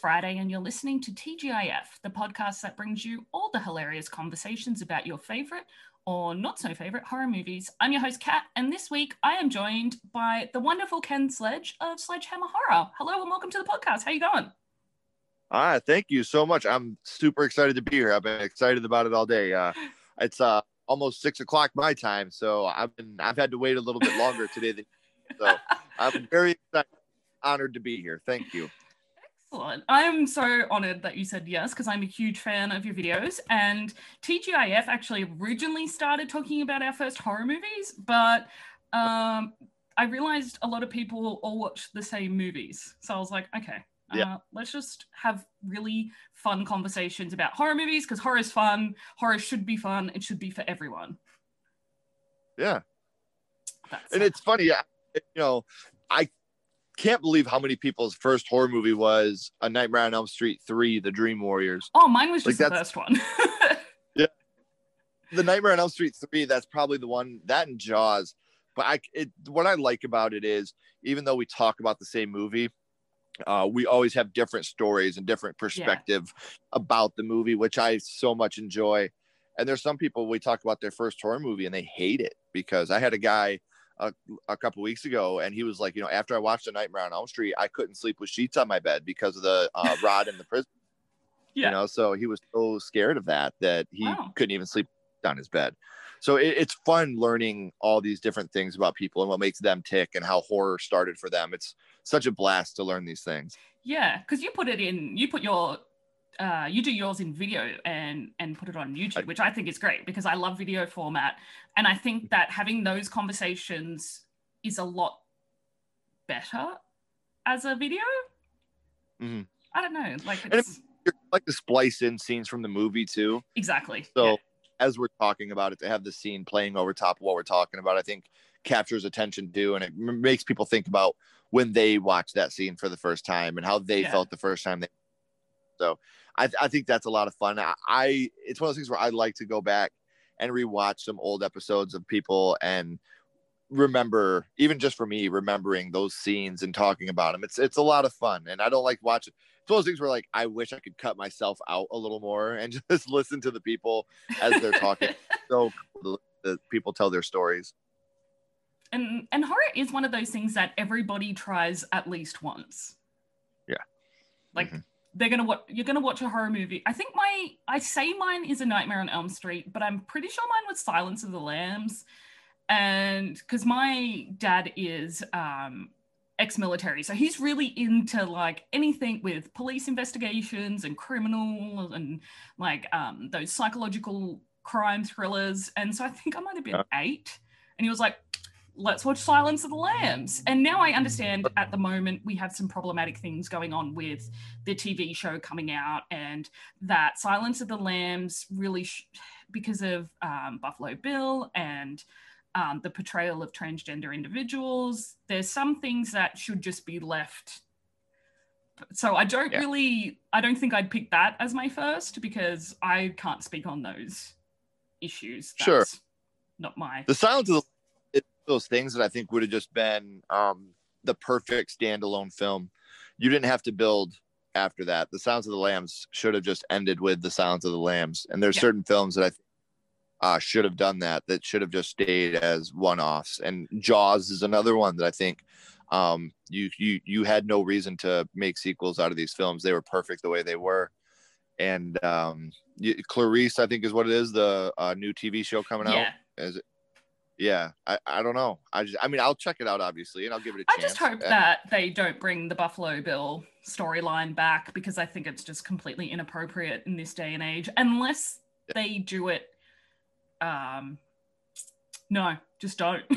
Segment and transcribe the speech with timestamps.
[0.00, 4.80] Friday, and you're listening to TGIF, the podcast that brings you all the hilarious conversations
[4.80, 5.64] about your favorite
[6.06, 7.70] or not so favorite horror movies.
[7.80, 11.76] I'm your host, Kat, and this week I am joined by the wonderful Ken Sledge
[11.82, 12.88] of Sledgehammer Horror.
[12.96, 14.04] Hello, and welcome to the podcast.
[14.04, 14.50] How you going?
[15.50, 16.64] Ah, thank you so much.
[16.64, 18.14] I'm super excited to be here.
[18.14, 19.52] I've been excited about it all day.
[19.52, 19.74] Uh,
[20.20, 23.82] it's uh, almost six o'clock my time, so I've been I've had to wait a
[23.82, 24.72] little bit longer today.
[24.72, 24.86] Than,
[25.38, 25.56] so
[25.98, 26.88] I'm very excited,
[27.42, 28.22] honored to be here.
[28.24, 28.70] Thank you.
[29.52, 29.82] Excellent.
[29.88, 33.40] I'm so honored that you said yes because I'm a huge fan of your videos.
[33.50, 38.46] And TGIF actually originally started talking about our first horror movies, but
[38.92, 39.54] um,
[39.96, 42.94] I realized a lot of people all watch the same movies.
[43.00, 44.34] So I was like, okay, yeah.
[44.34, 48.94] Uh, let's just have really fun conversations about horror movies because horror is fun.
[49.16, 50.10] Horror should be fun.
[50.14, 51.16] It should be for everyone.
[52.58, 52.80] Yeah.
[53.90, 54.74] That's and it's funny, you
[55.36, 55.64] know,
[56.08, 56.28] I
[57.00, 61.00] can't believe how many people's first horror movie was A Nightmare on Elm Street 3,
[61.00, 61.88] The Dream Warriors.
[61.94, 63.18] Oh, mine was just like the first one.
[64.16, 64.26] yeah.
[65.32, 68.34] The Nightmare on Elm Street 3, that's probably the one, that and Jaws.
[68.76, 72.04] But I, it, what I like about it is, even though we talk about the
[72.04, 72.68] same movie,
[73.46, 76.58] uh, we always have different stories and different perspective yeah.
[76.74, 79.08] about the movie, which I so much enjoy.
[79.58, 82.34] And there's some people we talk about their first horror movie and they hate it
[82.52, 83.60] because I had a guy
[84.00, 84.12] a,
[84.48, 87.04] a couple weeks ago and he was like, you know, after I watched A Nightmare
[87.04, 89.96] on Elm Street, I couldn't sleep with sheets on my bed because of the uh,
[90.02, 90.66] rod in the prison.
[91.54, 91.66] Yeah.
[91.66, 94.32] You know, so he was so scared of that that he wow.
[94.34, 94.86] couldn't even sleep
[95.24, 95.74] on his bed.
[96.20, 99.82] So it, it's fun learning all these different things about people and what makes them
[99.82, 101.52] tick and how horror started for them.
[101.52, 103.56] It's such a blast to learn these things.
[103.82, 105.78] Yeah, because you put it in, you put your
[106.40, 109.68] uh, you do yours in video and and put it on YouTube, which I think
[109.68, 111.34] is great because I love video format,
[111.76, 114.22] and I think that having those conversations
[114.64, 115.18] is a lot
[116.26, 116.66] better
[117.46, 118.00] as a video.
[119.22, 119.42] Mm-hmm.
[119.74, 120.80] I don't know, like it's
[121.32, 123.42] like to splice in scenes from the movie too.
[123.54, 124.06] Exactly.
[124.16, 124.36] So yeah.
[124.80, 127.42] as we're talking about it, to have the scene playing over top of what we're
[127.42, 128.24] talking about, I think
[128.64, 131.16] captures attention too, and it makes people think about
[131.50, 134.10] when they watched that scene for the first time and how they yeah.
[134.10, 134.88] felt the first time they.
[135.80, 135.98] So
[136.36, 137.58] I, I think that's a lot of fun.
[137.58, 139.92] I, I it's one of those things where I like to go back
[140.38, 142.98] and rewatch some old episodes of people and
[143.70, 147.82] remember even just for me remembering those scenes and talking about them it's it's a
[147.82, 149.32] lot of fun and i don't like watching
[149.62, 151.96] it's one of those things where like i wish i could cut myself out a
[151.96, 154.08] little more and just listen to the people
[154.42, 155.10] as they're talking
[155.48, 155.70] so
[156.42, 157.74] the people tell their stories
[158.92, 162.96] and and horror is one of those things that everybody tries at least once.
[163.68, 163.76] Yeah.
[164.54, 164.78] Like mm-hmm.
[165.14, 166.82] They're gonna watch you're gonna watch a horror movie.
[166.86, 170.28] I think my I say mine is a Nightmare on Elm Street, but I'm pretty
[170.28, 172.04] sure mine was Silence of the Lambs.
[172.68, 175.90] And because my dad is um
[176.38, 182.20] ex-military so he's really into like anything with police investigations and criminal and
[182.56, 186.84] like um those psychological crime thrillers and so i think i might have been uh.
[186.94, 187.38] eight
[187.78, 188.16] and he was like
[188.80, 190.42] let's watch Silence of the Lambs.
[190.46, 194.30] And now I understand at the moment we have some problematic things going on with
[194.64, 196.48] the TV show coming out, and
[196.82, 199.06] that Silence of the Lambs really, sh-
[199.50, 202.02] because of um, Buffalo Bill and
[202.54, 207.60] um, the portrayal of transgender individuals, there's some things that should just be left.
[208.92, 209.58] So I don't yeah.
[209.58, 213.82] really, I don't think I'd pick that as my first because I can't speak on
[213.82, 214.32] those
[215.00, 215.54] issues.
[215.58, 215.86] That's sure.
[216.58, 217.04] Not my.
[217.06, 217.62] The Silence of the
[218.50, 220.70] those things that I think would have just been um,
[221.04, 222.70] the perfect standalone film.
[223.16, 224.14] You didn't have to build
[224.54, 225.08] after that.
[225.10, 228.26] The Sounds of the Lambs should have just ended with the Sounds of the Lambs.
[228.30, 228.62] And there's yeah.
[228.62, 229.44] certain films that I think
[230.20, 231.22] uh, should have done that.
[231.28, 233.40] That should have just stayed as one-offs.
[233.40, 235.44] And Jaws is another one that I think
[235.92, 239.62] um, you you you had no reason to make sequels out of these films.
[239.62, 240.90] They were perfect the way they were.
[241.58, 242.52] And um,
[243.08, 244.32] Clarice, I think, is what it is.
[244.32, 245.94] The uh, new TV show coming out.
[245.94, 246.12] Yeah.
[246.38, 246.64] Is it?
[247.40, 248.58] Yeah I, I don't know.
[248.72, 250.78] I just i mean i'll check it out obviously and i'll give it a chance
[250.78, 255.26] i just hope that they don't bring the buffalo bill storyline back because i think
[255.26, 258.82] it's just completely inappropriate in this day and age unless yeah.
[258.82, 259.48] they do it
[260.40, 260.98] um
[262.10, 263.02] no just don't.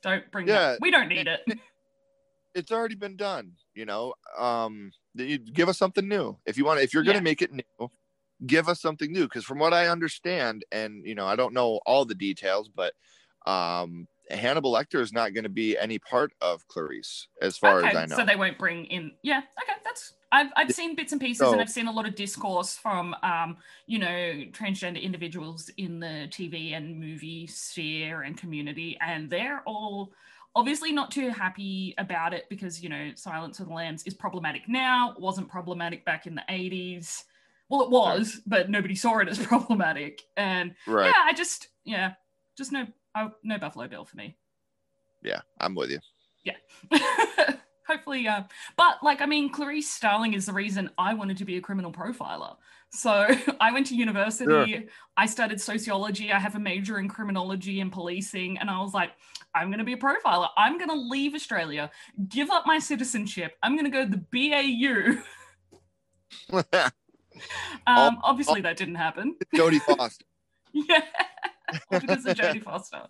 [0.00, 0.72] Don't bring yeah.
[0.72, 0.78] That.
[0.80, 1.58] we don't need it, it
[2.54, 4.14] it's already been done you know?
[4.38, 4.92] Um
[5.52, 6.38] give us something new.
[6.46, 7.22] If you want if you're gonna yeah.
[7.22, 7.90] make it new
[8.46, 11.80] give us something new because from what i understand and you know i don't know
[11.86, 12.94] all the details but
[13.46, 17.88] um, Hannibal Lecter is not going to be any part of Clarice, as far okay,
[17.88, 18.16] as I know.
[18.16, 19.12] So they won't bring in.
[19.22, 20.14] Yeah, okay, that's.
[20.30, 23.16] I've I've seen bits and pieces, so, and I've seen a lot of discourse from,
[23.22, 23.56] um,
[23.86, 24.06] you know,
[24.52, 30.12] transgender individuals in the TV and movie sphere and community, and they're all
[30.54, 34.68] obviously not too happy about it because you know Silence of the Lambs is problematic
[34.68, 35.12] now.
[35.12, 37.24] It wasn't problematic back in the eighties.
[37.70, 38.42] Well, it was, right.
[38.46, 40.22] but nobody saw it as problematic.
[40.36, 41.06] And right.
[41.06, 42.14] yeah, I just yeah,
[42.56, 44.36] just no oh, no Buffalo Bill for me.
[45.22, 45.98] Yeah, I'm with you.
[46.44, 46.56] Yeah.
[47.86, 48.42] Hopefully, uh,
[48.76, 51.90] but like I mean, Clarice Starling is the reason I wanted to be a criminal
[51.90, 52.56] profiler.
[52.90, 53.28] So
[53.60, 54.72] I went to university.
[54.72, 54.82] Sure.
[55.16, 56.32] I studied sociology.
[56.32, 58.58] I have a major in criminology and policing.
[58.58, 59.12] And I was like,
[59.54, 60.48] I'm going to be a profiler.
[60.56, 61.90] I'm going to leave Australia,
[62.28, 63.56] give up my citizenship.
[63.62, 65.22] I'm going to go to the
[66.50, 66.58] BAU.
[67.86, 69.36] um, obviously, that didn't happen.
[69.54, 70.24] Jodie Foster.
[70.72, 71.02] yeah,
[71.90, 73.02] because of Jodie Foster.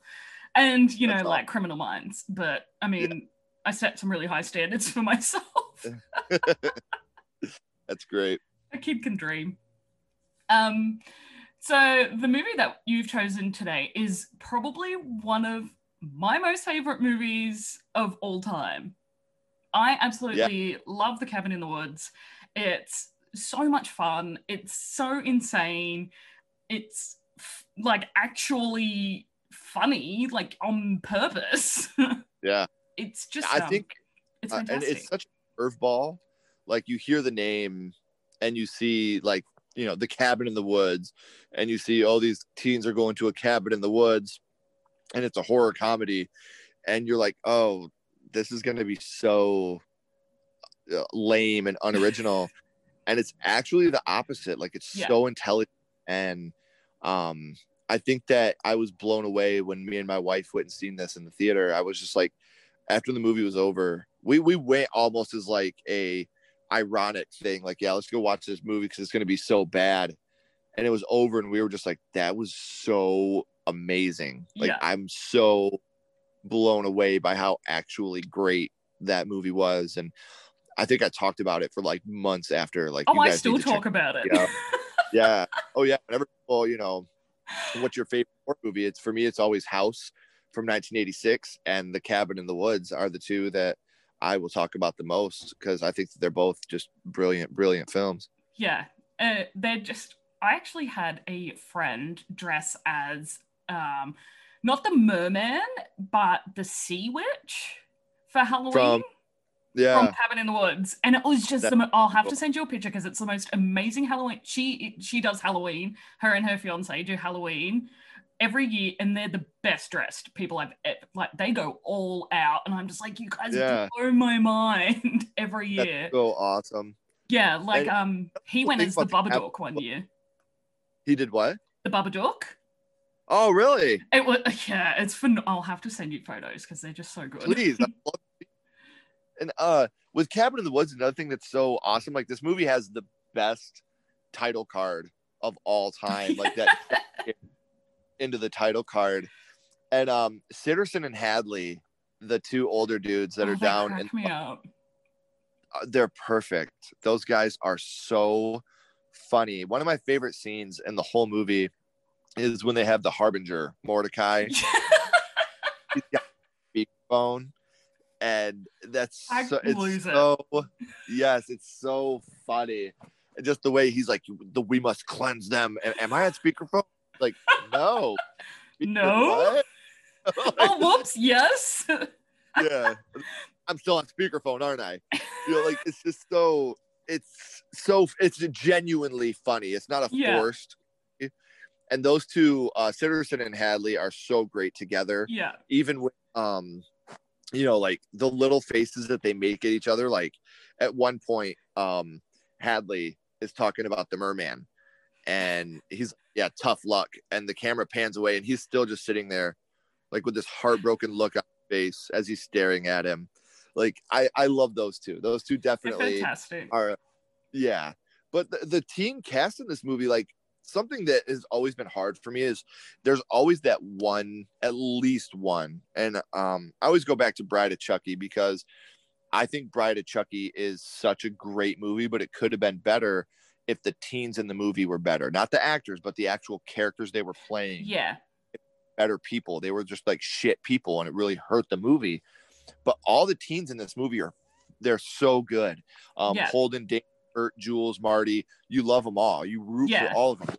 [0.55, 2.25] And, you know, That's like criminal minds.
[2.29, 3.27] But I mean, yeah.
[3.65, 5.45] I set some really high standards for myself.
[7.89, 8.41] That's great.
[8.73, 9.57] A kid can dream.
[10.49, 11.01] Um,
[11.61, 15.65] so the movie that you've chosen today is probably one of
[16.01, 18.95] my most favorite movies of all time.
[19.75, 20.79] I absolutely yeah.
[20.87, 22.11] love The Cabin in the Woods.
[22.57, 24.39] It's so much fun.
[24.49, 26.11] It's so insane.
[26.69, 31.89] It's f- like actually funny, like on purpose.
[32.43, 32.67] yeah.
[32.97, 33.95] It's just I um, think
[34.43, 34.53] it's.
[34.53, 36.19] Uh, and it's such a curveball.
[36.67, 37.93] Like you hear the name
[38.41, 39.45] and you see like
[39.75, 41.13] you know the cabin in the woods
[41.55, 44.41] and you see all these teens are going to a cabin in the woods
[45.15, 46.29] and it's a horror comedy
[46.87, 47.89] and you're like oh
[48.33, 49.81] this is going to be so
[50.95, 52.51] uh, lame and unoriginal
[53.07, 55.07] and it's actually the opposite like it's yeah.
[55.07, 55.71] so intelligent
[56.09, 56.53] and
[57.03, 57.55] um
[57.89, 60.97] i think that i was blown away when me and my wife went and seen
[60.97, 61.73] this in the theater.
[61.75, 62.33] I was just like
[62.91, 66.27] after the movie was over we we went almost as like a
[66.73, 69.65] ironic thing like yeah let's go watch this movie because it's going to be so
[69.65, 70.15] bad.
[70.77, 74.47] And it was over and we were just like that was so amazing.
[74.57, 74.79] Like yeah.
[74.81, 75.81] i'm so
[76.45, 79.97] blown away by how actually great that movie was.
[79.97, 80.13] And
[80.79, 83.85] i think i talked about it for like months after like oh i still talk
[83.85, 84.25] about it
[85.13, 87.07] yeah oh yeah whenever people you know
[87.81, 90.13] what's your favorite horror movie it's for me it's always house
[90.53, 93.77] from 1986 and the cabin in the woods are the two that
[94.21, 98.29] I will talk about the most because I think they're both just brilliant, brilliant films.
[98.57, 98.87] Yeah,
[99.19, 100.17] uh, they're just.
[100.43, 103.39] I actually had a friend dress as
[103.69, 104.15] um,
[104.63, 105.61] not the merman,
[105.99, 107.77] but the sea witch
[108.29, 108.73] for Halloween.
[108.73, 109.03] From,
[109.79, 109.99] yeah.
[109.99, 111.63] From Cabin in the Woods, and it was just.
[111.63, 114.41] That, the, I'll have to send you a picture because it's the most amazing Halloween.
[114.43, 115.97] She she does Halloween.
[116.19, 117.89] Her and her fiance do Halloween,
[118.41, 122.63] every year and they're the best dressed people I've ever, like they go all out
[122.67, 123.89] and I'm just like you guys yeah.
[123.97, 126.03] blow my mind every year.
[126.03, 126.95] That's so awesome.
[127.29, 130.07] Yeah, like and um he went as the Babadook one year.
[131.05, 131.57] He did what?
[131.85, 132.43] The Babadook.
[133.29, 134.03] Oh really?
[134.13, 134.39] It was
[134.69, 135.43] yeah, it's fun.
[135.47, 137.43] I'll have to send you photos because they're just so good.
[137.43, 137.79] Please.
[139.41, 142.65] and uh with Cabin in the Woods, another thing that's so awesome, like this movie
[142.65, 143.03] has the
[143.35, 143.83] best
[144.33, 145.11] title card
[145.43, 146.37] of all time.
[146.37, 146.77] Like that
[148.19, 149.29] into the title card,
[149.93, 151.81] and um, Sitterson and Hadley,
[152.21, 154.57] the two older dudes that oh, are down, and uh,
[155.87, 156.73] they're perfect.
[157.03, 158.63] Those guys are so
[159.13, 159.65] funny.
[159.65, 161.71] One of my favorite scenes in the whole movie
[162.37, 164.47] is when they have the harbinger Mordecai.
[165.95, 166.23] He's got
[166.75, 167.51] speakerphone,
[168.21, 170.37] and that's so, it's so
[171.09, 172.93] yes, it's so funny.
[173.37, 174.23] And just the way he's like,
[174.53, 175.79] the we must cleanse them.
[176.01, 176.83] Am I on speakerphone?
[177.21, 177.35] Like,
[177.73, 178.17] no.
[178.81, 179.63] no.
[180.37, 181.17] oh, whoops.
[181.17, 181.85] Yes.
[182.61, 182.95] yeah.
[183.69, 185.01] I'm still on speakerphone, aren't I?
[185.47, 189.69] You know, like it's just so it's so it's genuinely funny.
[189.69, 190.39] It's not a yeah.
[190.39, 190.77] forced.
[191.91, 195.27] And those two, uh Sitterson and Hadley, are so great together.
[195.31, 195.53] Yeah.
[195.71, 196.83] Even with um,
[197.53, 200.09] you know, like the little faces that they make at each other.
[200.09, 200.35] Like
[200.81, 202.21] at one point, um,
[202.61, 204.67] Hadley is talking about the merman
[205.27, 209.29] and he's yeah tough luck and the camera pans away and he's still just sitting
[209.29, 209.57] there
[210.11, 213.29] like with this heartbroken look on his face as he's staring at him.
[213.77, 215.21] Like i i love those two.
[215.21, 216.23] Those two definitely
[216.73, 216.97] are
[217.53, 217.93] yeah.
[218.33, 220.29] But the, the teen cast in this movie like
[220.69, 222.65] something that has always been hard for me is
[223.05, 227.73] there's always that one at least one and um i always go back to bride
[227.73, 228.65] of chucky because
[229.33, 232.79] i think bride of chucky is such a great movie but it could have been
[232.79, 233.27] better
[233.69, 237.13] if the teens in the movie were better, not the actors, but the actual characters
[237.13, 237.85] they were playing.
[237.85, 238.17] Yeah.
[238.97, 239.61] Better people.
[239.61, 242.23] They were just like shit people and it really hurt the movie.
[242.85, 244.33] But all the teens in this movie are
[244.81, 245.81] they're so good.
[246.17, 246.49] Um yeah.
[246.49, 246.87] Holden,
[247.35, 249.45] Bert, Jules, Marty, you love them all.
[249.45, 250.11] You root yeah.
[250.11, 250.57] for all of them.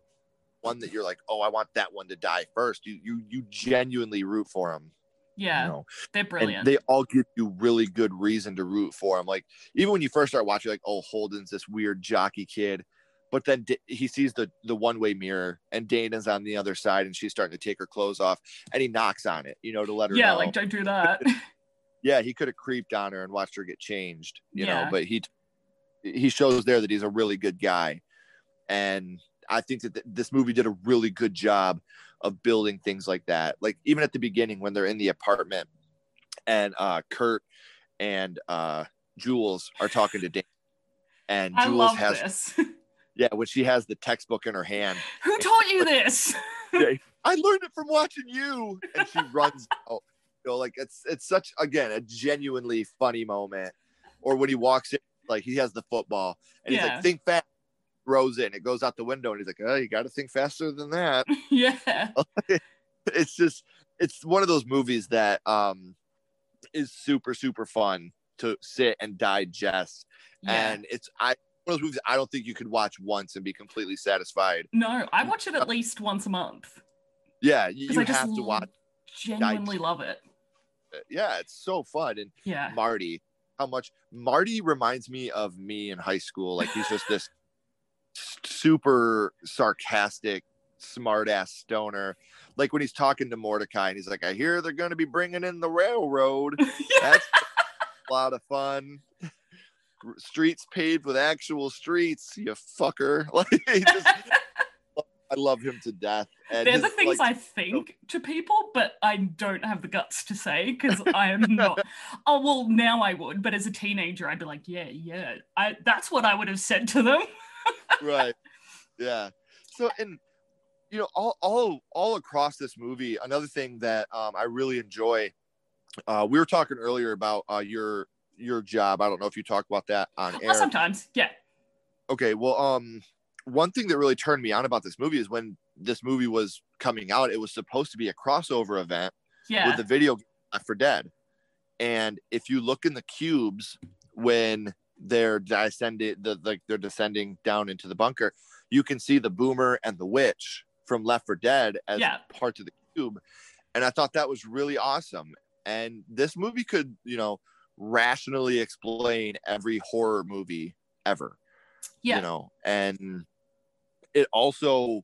[0.61, 2.85] One that you're like, "Oh, I want that one to die first.
[2.85, 4.91] You you you genuinely root for them.
[5.37, 5.85] Yeah, you know?
[6.13, 6.57] they're brilliant.
[6.57, 9.25] and they all give you really good reason to root for them.
[9.25, 9.45] Like
[9.75, 12.83] even when you first start watching, like oh Holden's this weird jockey kid,
[13.31, 17.05] but then he sees the the one way mirror and Dana's on the other side
[17.05, 18.39] and she's starting to take her clothes off
[18.73, 20.37] and he knocks on it, you know, to let her yeah, know.
[20.39, 21.21] like don't do that.
[22.03, 24.83] yeah, he could have creeped on her and watched her get changed, you Yeah.
[24.85, 25.21] know, but he
[26.03, 28.01] he shows there that he's a really good guy,
[28.67, 31.81] and I think that th- this movie did a really good job
[32.21, 33.55] of building things like that.
[33.61, 35.67] Like even at the beginning when they're in the apartment,
[36.47, 37.43] and uh, Kurt
[37.99, 38.85] and uh,
[39.17, 40.43] Jules are talking to Dan,
[41.27, 42.59] and I Jules has this.
[43.15, 46.33] yeah, when she has the textbook in her hand, Who taught you this?
[47.25, 50.03] I learned it from watching you, and she runs out.
[50.45, 53.71] You know, like it's it's such again a genuinely funny moment.
[54.21, 54.99] Or when he walks in,
[55.29, 57.45] like he has the football, and he's like, "Think fast."
[58.05, 60.09] Throws it, and it goes out the window, and he's like, "Oh, you got to
[60.09, 62.09] think faster than that." yeah,
[63.13, 63.63] it's just
[63.99, 65.95] it's one of those movies that um
[66.73, 70.07] is super super fun to sit and digest,
[70.41, 70.71] yeah.
[70.71, 73.45] and it's I one of those movies I don't think you could watch once and
[73.45, 74.67] be completely satisfied.
[74.73, 76.81] No, I watch it at least once a month
[77.41, 78.69] Yeah, you, you have to watch.
[79.15, 80.19] genuinely love it.
[80.93, 81.03] it.
[81.11, 83.21] Yeah, it's so fun, and Yeah, Marty.
[83.59, 86.55] How much Marty reminds me of me in high school.
[86.55, 87.29] Like he's just this
[88.45, 90.43] super sarcastic,
[90.77, 92.15] smart ass stoner.
[92.55, 95.05] Like when he's talking to Mordecai and he's like, I hear they're going to be
[95.05, 96.55] bringing in the railroad.
[97.01, 97.27] That's
[98.09, 98.99] a lot of fun.
[100.17, 103.25] Streets paved with actual streets, you fucker.
[103.33, 104.07] Like, he just,
[105.31, 106.27] I love him to death.
[106.51, 109.87] And they're his, the things like, I think to people, but I don't have the
[109.87, 111.81] guts to say because I am not.
[112.25, 115.75] oh well, now I would, but as a teenager, I'd be like, yeah, yeah, I,
[115.85, 117.21] that's what I would have said to them.
[118.01, 118.33] right.
[118.97, 119.29] Yeah.
[119.77, 120.19] So and
[120.91, 125.31] you know all all all across this movie another thing that um i really enjoy
[126.07, 128.07] uh we were talking earlier about uh your
[128.39, 129.01] your job.
[129.01, 130.53] I don't know if you talked about that on Well, air.
[130.53, 131.29] sometimes, yeah,
[132.09, 132.33] okay.
[132.33, 133.01] Well um
[133.49, 136.61] one thing that really turned me on about this movie is when this movie was
[136.79, 139.13] coming out it was supposed to be a crossover event
[139.49, 140.17] yeah, with the video
[140.53, 141.11] Left 4 Dead.
[141.79, 143.77] And if you look in the cubes
[144.13, 148.33] when they're descending, the like they're descending down into the bunker,
[148.69, 152.17] you can see the boomer and the witch from Left 4 Dead as Yeah.
[152.33, 153.19] parts of the cube.
[153.75, 155.33] And I thought that was really awesome.
[155.65, 157.39] And this movie could, you know,
[157.77, 160.75] rationally explain every horror movie
[161.05, 161.37] ever.
[162.01, 163.25] yeah, You know, and
[164.13, 165.03] it also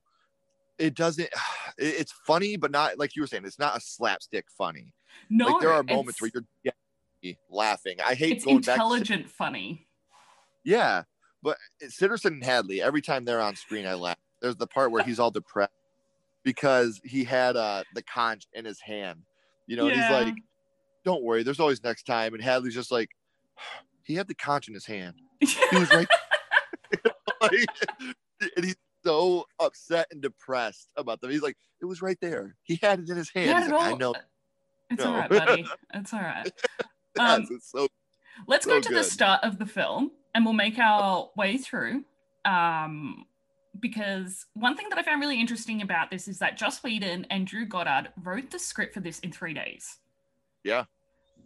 [0.78, 1.24] it doesn't
[1.78, 4.92] it- it's funny but not like you were saying it's not a slapstick funny
[5.30, 7.96] no, like there are moments where you're laughing.
[8.04, 8.74] I hate it's going back.
[8.76, 9.86] Intelligent, funny.
[10.62, 11.04] yeah,
[11.42, 12.82] but Sitterson and Hadley.
[12.82, 14.18] Every time they're on screen, I laugh.
[14.42, 15.72] There's the part where he's all depressed
[16.44, 19.22] because he had uh the conch in his hand.
[19.66, 20.02] You know, and Yeah.
[20.02, 20.34] he's like,
[21.04, 23.08] "Don't worry, there's always next time." And Hadley's just like,
[24.04, 25.14] "He had the conch in his hand.
[25.40, 26.08] He was right."
[27.40, 27.66] Like,
[28.56, 28.74] and
[29.06, 31.30] so upset and depressed about them.
[31.30, 32.56] He's like, "It was right there.
[32.62, 34.14] He had it in his hand." Like, I know.
[34.90, 35.10] It's No.
[35.12, 35.66] all right, buddy.
[35.94, 36.50] It's all right.
[37.18, 37.88] Yes, Um, it's so
[38.46, 42.04] Let's So go to the start of the film and we'll make our way through.
[42.44, 43.24] Um,
[43.80, 47.46] because one thing that I found really interesting about this is that Joss Whedon and
[47.46, 49.96] Drew Goddard wrote the script for this in three days.
[50.62, 50.84] Yeah.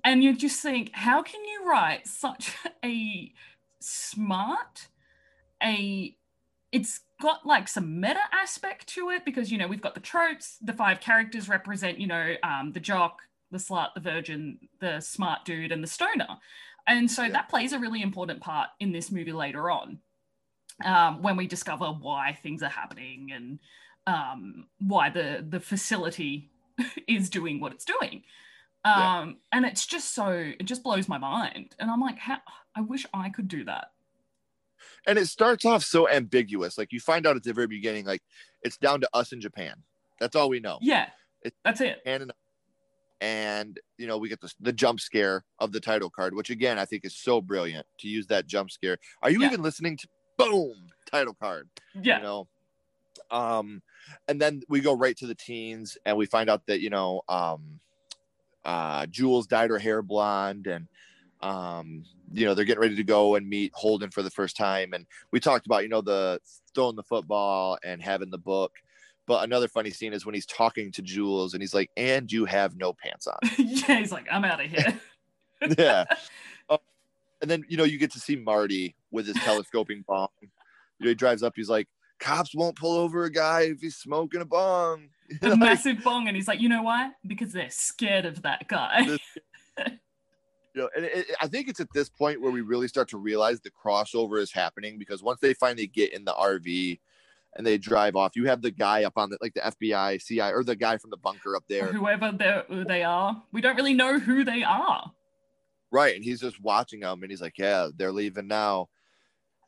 [0.03, 3.33] And you just think, how can you write such a
[3.79, 4.89] smart,
[5.63, 6.17] a
[6.73, 10.57] it's got like some meta aspect to it because you know we've got the tropes
[10.63, 15.45] the five characters represent you know um, the jock the slut the virgin the smart
[15.45, 16.27] dude and the stoner
[16.87, 17.31] and so Yeah.
[17.33, 19.99] that plays a really important part in this movie later on
[20.85, 23.59] um, when we discover why things are happening and
[24.07, 26.51] um, why the the facility
[27.07, 28.23] is doing what it's doing
[28.85, 29.33] um, Yeah.
[29.53, 32.39] and it's just so it just blows my mind and i'm like how
[32.75, 33.93] i wish i could do that
[35.07, 36.77] and it starts off so ambiguous.
[36.79, 38.23] Like you find out at the very beginning, like
[38.63, 39.75] it's down to us in Japan.
[40.19, 40.79] That's all we know.
[40.83, 41.09] yeah
[41.43, 42.33] It- that's it And
[43.23, 46.79] and you know we get the the jump scare of the title card, which again
[46.79, 48.99] I think is so brilliant to use that jump scare.
[49.23, 49.47] Are you Yeah.
[49.49, 51.69] even listening to boom title card?
[52.01, 52.49] yeah You know,
[53.31, 53.83] um,
[54.29, 57.23] and then we go right to the teens, and we find out that you know,
[57.29, 57.81] um,
[58.65, 60.89] uh, Jules dyed her hair blonde, and
[61.43, 64.93] um, you know they're getting ready to go and meet Holden for the first time,
[64.93, 66.41] and we talked about you know the
[66.75, 68.73] throwing the football and having the book.
[69.27, 72.45] But another funny scene is when he's talking to Jules, and he's like, "And you
[72.47, 75.01] have no pants on." yeah he's like i'm out of here
[75.79, 76.05] yeah.
[76.69, 76.79] Uh,
[77.43, 80.29] and then you know you get to see Marty with his telescoping bomb.
[80.41, 80.49] You
[81.01, 81.55] know, he drives up.
[81.57, 85.09] He's like, cops won't pull over a guy if he's smoking a bong.
[85.43, 87.11] A Like, massive bong, and he's like, you know why?
[87.27, 89.19] Because they're scared of that guy.
[90.75, 93.19] You know, and it, I think it's at this point where we really start to
[93.19, 97.01] realize the crossover is happening because once they finally get in the RV
[97.57, 100.41] and they drive off, you have the guy up on the like the FBI, CI,
[100.53, 102.31] or the guy from the bunker up there, Whoever
[102.87, 105.11] they are, we don't really know who they are.
[105.91, 106.15] right?
[106.15, 108.89] And he's just watching them, and he's like, "Yeah, they're leaving now."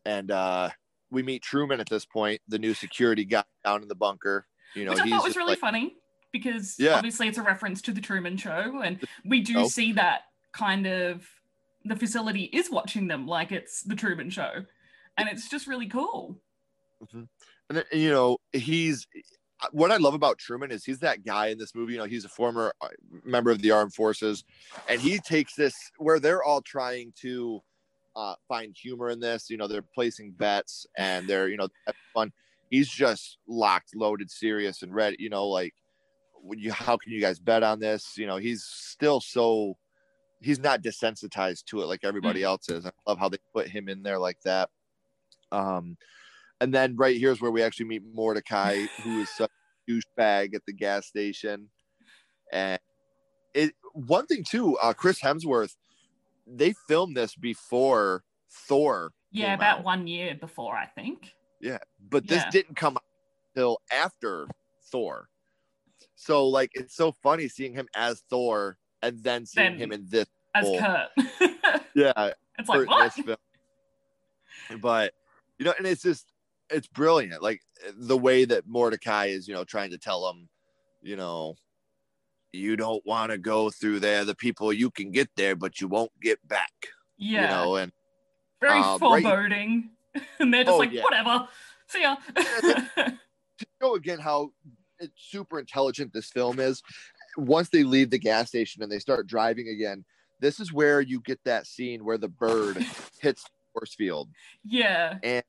[0.04, 0.70] And uh
[1.10, 4.46] we meet Truman at this point, the new security guy down in the bunker.
[4.74, 5.96] You know, which I he's thought was really like, funny
[6.32, 6.94] because Yeah.
[6.96, 9.68] obviously it's a reference to the Truman Show, and we do Oh.
[9.68, 11.26] see that kind of
[11.84, 14.64] the facility is watching them like it's the Truman Show,
[15.16, 16.38] and it's just really cool.
[17.12, 17.28] and
[17.68, 19.06] then, you know he's
[19.70, 21.92] what I love about Truman is he's that guy in this movie.
[21.92, 22.88] You know, he's a former uh,
[23.24, 24.44] member of the armed forces,
[24.88, 27.60] and he takes this where they're all trying to
[28.16, 29.48] uh, find humor in this.
[29.50, 31.68] You know, they're placing bets and they're you know
[32.12, 32.32] fun.
[32.70, 35.16] He's just locked, loaded, serious, and ready.
[35.18, 35.74] You know, like
[36.34, 38.16] when you how can you guys bet on this?
[38.16, 39.76] You know, he's still so
[40.42, 42.86] he's not desensitized to it like everybody else is.
[42.86, 44.70] I love how they put him in there like that.
[45.50, 45.96] Um,
[46.60, 49.50] and then right here's where we actually meet Mordecai, who is such
[49.88, 51.70] a douchebag at the gas station.
[52.52, 52.80] And
[53.54, 55.74] it one thing too, uh, Chris Hemsworth,
[56.46, 59.84] they filmed this before Thor, Yeah, about out.
[59.84, 61.32] one year before, I think.
[61.60, 61.78] Yeah,
[62.10, 62.50] but this Yeah.
[62.50, 62.98] didn't come
[63.54, 64.48] until after
[64.90, 65.28] Thor.
[66.14, 70.06] So like it's so funny seeing him as Thor and then seeing Then- him in
[70.08, 70.26] this.
[70.54, 70.78] As Cool.
[70.80, 71.08] Kurt,
[71.94, 73.38] Yeah, it's like what?
[74.80, 75.14] But
[75.58, 76.26] you know, and it's just
[76.70, 77.42] it's brilliant.
[77.42, 77.62] Like
[77.96, 80.48] the way that Mordecai is, you know, trying to tell him,
[81.02, 81.56] you know,
[82.52, 84.24] you don't want to go through there.
[84.26, 86.72] The people you can get there, but you won't get back.
[87.16, 87.92] Yeah, You know, and
[88.60, 89.90] very um, right- foreboding,
[90.38, 91.02] and they're just Oh, like, yeah.
[91.02, 91.48] whatever.
[91.86, 92.16] See ya.
[92.36, 93.18] to
[93.82, 94.52] show again how
[94.98, 96.82] it's super intelligent this film is.
[97.36, 100.04] Once they leave the gas station and they start driving again,
[100.40, 102.76] this is where you get that scene where the bird
[103.20, 104.28] hits the force field.
[104.64, 105.42] yeah, And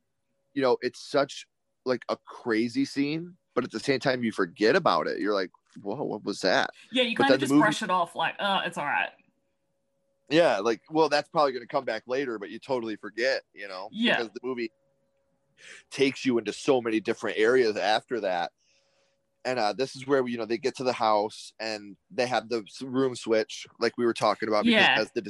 [0.54, 1.48] you know, it's such
[1.86, 5.20] like a crazy scene, but at the same time, you forget about it.
[5.20, 5.50] You're like,
[5.82, 6.70] whoa, what was that?
[6.92, 7.04] yeah.
[7.04, 9.10] You kind of just movie- brush it off, like, oh, it's all right.
[10.30, 13.68] Yeah, like, well, that's probably going to come back later, but you totally forget, you
[13.68, 14.18] know, Yeah.
[14.18, 14.72] because the movie
[15.92, 18.52] takes you into so many different areas after that.
[19.46, 22.50] And uh, this is where you know they get to the house and they have
[22.50, 24.96] the room switch, like we were talking about, because Yeah.
[25.00, 25.30] as the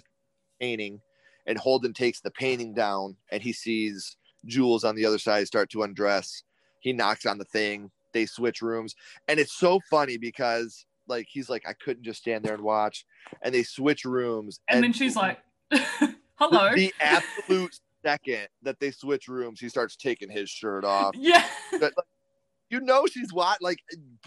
[0.60, 1.02] painting,
[1.48, 5.70] and Holden takes the painting down and he sees Jules on the other side start
[5.72, 6.44] to undress.
[6.80, 7.90] He knocks on the thing.
[8.14, 8.94] They switch rooms,
[9.28, 13.06] and it's so funny because like he's like, I couldn't just stand there and watch,
[13.42, 15.40] and they switch rooms, And, then she's like,
[16.36, 16.70] hello.
[16.76, 21.16] the, the absolute second that they switch rooms, he starts taking his shirt off.
[21.18, 21.46] yeah.
[21.72, 22.06] But, like,
[22.74, 23.62] you know she's what?
[23.62, 23.80] Like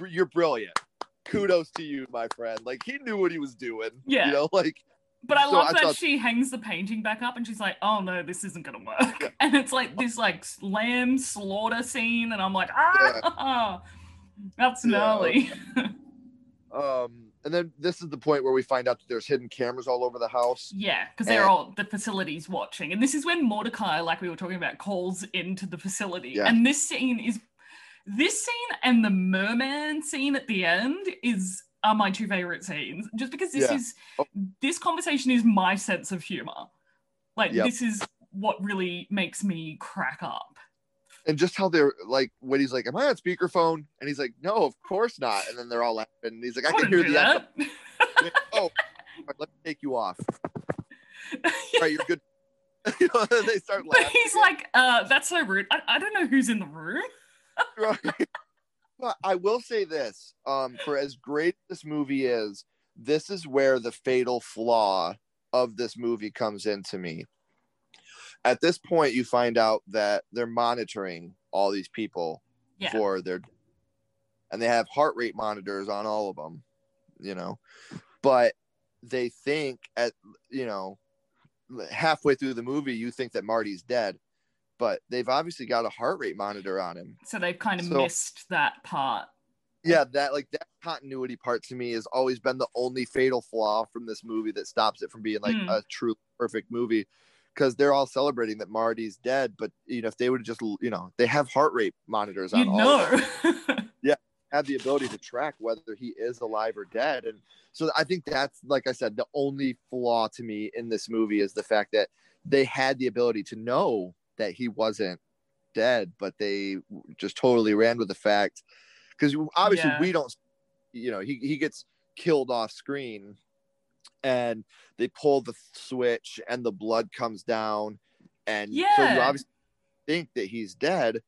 [0.08, 0.78] you're brilliant.
[1.26, 2.60] Kudos to you, my friend.
[2.64, 3.90] Like he knew what he was doing.
[4.06, 4.26] Yeah.
[4.28, 4.76] You know, like
[5.24, 7.58] But I So love I that thought- she hangs the painting back up and she's
[7.60, 9.16] like, oh no, this isn't gonna work.
[9.20, 9.28] Yeah.
[9.40, 13.82] And it's like this like lamb slaughter scene, and I'm like, ah
[14.56, 14.90] that's Yeah.
[14.92, 15.50] gnarly.
[16.72, 19.86] um and then this is the point where we find out that there's hidden cameras
[19.86, 20.72] all over the house.
[20.74, 22.92] yeah, because they're all the facilities watching.
[22.92, 26.30] And this is when Mordecai, like we were talking about, calls into the facility.
[26.30, 26.48] Yeah.
[26.48, 27.38] And this scene is
[28.06, 33.08] this scene and the merman scene at the end is are my two favorite scenes.
[33.16, 33.76] Just because this Yeah.
[33.76, 34.24] is Oh.
[34.60, 36.66] this conversation is my sense of humor.
[37.36, 37.66] Like Yep.
[37.66, 40.56] this is what really makes me crack up.
[41.26, 43.84] And just how they're like when he's like, Am I on speakerphone?
[44.00, 45.42] And he's like, No, of course not.
[45.48, 46.12] And then they're all laughing.
[46.24, 47.52] And he's like, I, can hear the that.
[48.52, 48.70] oh,
[49.26, 50.18] right, let me take you off.
[51.44, 52.20] All right, you're good.
[53.00, 54.04] You know, they start laughing.
[54.04, 55.66] but he's like, uh, that's so rude.
[55.72, 57.02] I, I don't know who's in the room.
[57.78, 58.28] Right.
[58.98, 62.64] But I will say this: um, for as great this movie is,
[62.96, 65.14] this is where the fatal flaw
[65.52, 67.24] of this movie comes into me.
[68.44, 72.42] At this point, you find out that they're monitoring all these people
[72.78, 72.90] Yeah.
[72.90, 73.40] for their,
[74.50, 76.62] and they have heart rate monitors on all of them,
[77.18, 77.58] you know,
[78.22, 78.54] but
[79.02, 80.12] they think at
[80.48, 80.98] you know
[81.90, 84.18] halfway through the movie you think that Marty's dead,
[84.78, 88.02] but they've obviously got a heart rate monitor on him So they've kind of So-
[88.02, 89.26] missed that part.
[89.84, 93.84] yeah that like that continuity part to me has always been the only fatal flaw
[93.92, 95.68] from this movie that stops it from being like Hmm.
[95.68, 97.06] a true perfect movie
[97.54, 100.60] because they're all celebrating that marty's dead but you know if they would have just
[100.80, 103.08] you know they have heart rate monitors on You all
[104.02, 104.14] yeah,
[104.52, 107.38] have the ability to track whether he is alive or dead and
[107.72, 111.40] so i think that's like i said the only flaw to me in this movie
[111.40, 112.08] is the fact that
[112.44, 115.20] they had the ability to know that he wasn't
[115.74, 116.76] dead, but they
[117.16, 118.62] just totally ran with the fact
[119.10, 120.00] because obviously Yeah.
[120.00, 120.34] we don't,
[120.92, 121.84] you know, he he gets
[122.16, 123.36] killed off screen,
[124.22, 124.64] and
[124.98, 127.98] they pull the switch and the blood comes down,
[128.46, 129.48] and so you obviously
[130.06, 131.22] think that he's dead.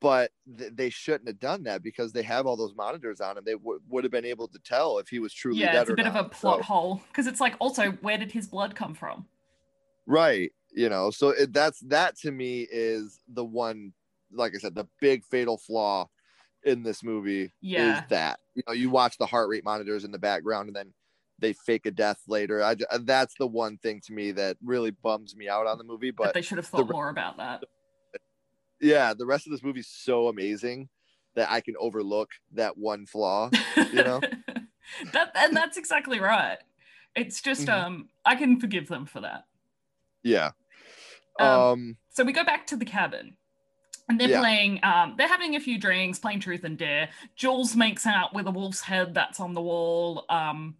[0.00, 3.44] But th- they shouldn't have done that because they have all those monitors on him.
[3.44, 5.90] They w- would have been able to tell if he was truly yeah, dead it's
[5.90, 6.16] a or bit not.
[6.16, 9.26] of a plot So- hole because it's like also where did his blood come from?
[10.06, 13.92] right you know so it, that's that to me is the one
[14.32, 16.08] like i said the big fatal flaw
[16.64, 17.92] in this movie Yeah.
[17.94, 20.92] is that you know you watch the heart rate monitors in the background and then
[21.38, 25.34] they fake a death later I, that's the one thing to me that really bums
[25.36, 27.62] me out on the movie But but they should have thought re- more about that.
[28.80, 30.88] yeah the rest of this movie's so amazing
[31.34, 33.50] that i can overlook that one flaw
[33.90, 34.20] you know
[35.12, 36.58] that and that's exactly right.
[37.14, 37.72] It's just Mhm.
[37.84, 39.44] um I can forgive them for that.
[40.22, 40.52] yeah
[41.40, 43.36] Um, um So we go back to the cabin.
[44.08, 44.40] And they're Yeah.
[44.40, 47.08] playing, um, they're having a few drinks, playing truth and dare.
[47.36, 50.76] Jules makes out with a wolf's head that's on the wall, um,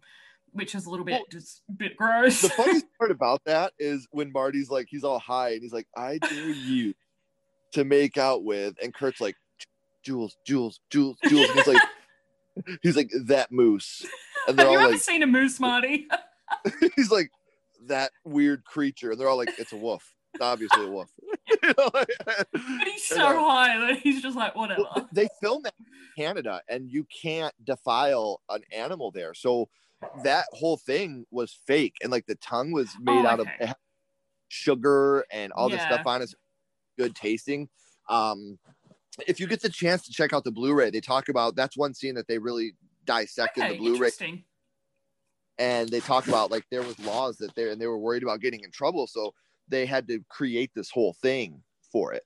[0.51, 2.41] which is a little bit Well, just bit gross.
[2.41, 5.87] the funniest part about that is when Marty's like, he's all high and he's like,
[5.95, 6.93] I dare you
[7.71, 9.35] to make out with, and Kurt's like,
[10.03, 11.49] Jules, Jules, Jules, Jules.
[11.49, 11.81] And he's like,
[12.83, 14.05] he's like that moose,
[14.47, 16.07] and they're Have you ever like, seen a moose, Marty?
[16.95, 17.31] he's like
[17.87, 20.13] that weird creature, and they're all like, it's a wolf.
[20.33, 21.09] It's obviously a wolf.
[21.61, 23.49] You know, like- But he's I so know.
[23.49, 24.83] high that he's just like, whatever.
[24.95, 25.85] Well, they film that in
[26.23, 29.33] Canada, and you can't defile an animal there.
[29.33, 29.69] So
[30.23, 33.55] that whole thing was fake, and like the tongue was made Oh, out of okay.
[33.61, 33.75] it had
[34.49, 36.33] sugar and all this stuff on it.
[36.97, 37.69] Good tasting.
[38.09, 38.57] Um,
[39.27, 41.93] if you get the chance to check out the Blu-ray, they talk about that's one
[41.93, 42.73] scene that they really
[43.05, 44.43] dissected Okay, the Blu-ray, interesting.
[45.59, 48.41] and they talk about like there was laws that they and they were worried about
[48.41, 49.33] getting in trouble, so
[49.67, 52.23] they had to create this whole thing for it.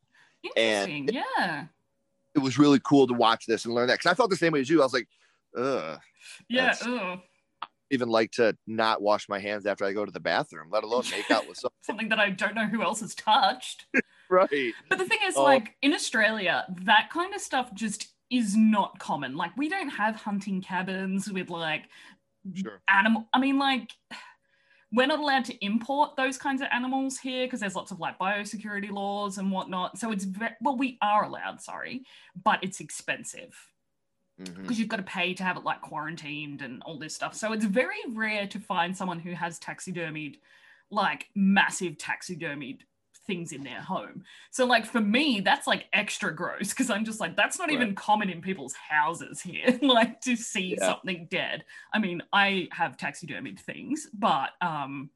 [0.56, 1.65] And- Interesting, yeah.
[2.36, 4.54] It was really cool to watch this and learn that because I felt the same
[4.54, 4.82] way as you.
[4.82, 5.08] I was like,
[5.58, 6.00] ugh.
[6.50, 7.19] Yeah, ugh.
[7.89, 11.04] even like to not wash my hands after I go to the bathroom, let alone
[11.10, 11.73] make out with someone.
[11.82, 13.86] something that I don't know who else has touched.
[14.30, 14.73] Right.
[14.89, 15.43] But the thing is, Oh.
[15.43, 19.38] like in Australia, that kind of stuff just is not common.
[19.38, 21.84] Like we don't have hunting cabins with like
[22.54, 22.82] Sure.
[22.89, 23.30] animal.
[23.34, 23.89] I mean, like
[24.91, 28.17] we're not allowed to import those kinds of animals here because there's lots of like
[28.17, 29.97] biosecurity laws and whatnot.
[29.97, 32.04] So it's very well, we are allowed, sorry,
[32.41, 33.56] but it's expensive
[34.41, 34.62] mm-hmm.
[34.62, 37.36] because you've got to pay to have it like quarantined and all this stuff.
[37.36, 40.36] So it's very rare to find someone who has taxidermied,
[40.89, 42.80] like massive taxidermied
[43.28, 44.24] things in their home.
[44.52, 47.94] So like for me, that's like extra gross because I'm just like that's not even
[47.94, 49.78] common in people's houses here.
[49.82, 50.88] like to see Yeah.
[50.88, 51.66] something dead.
[51.94, 55.10] I mean, I have taxidermied things, but um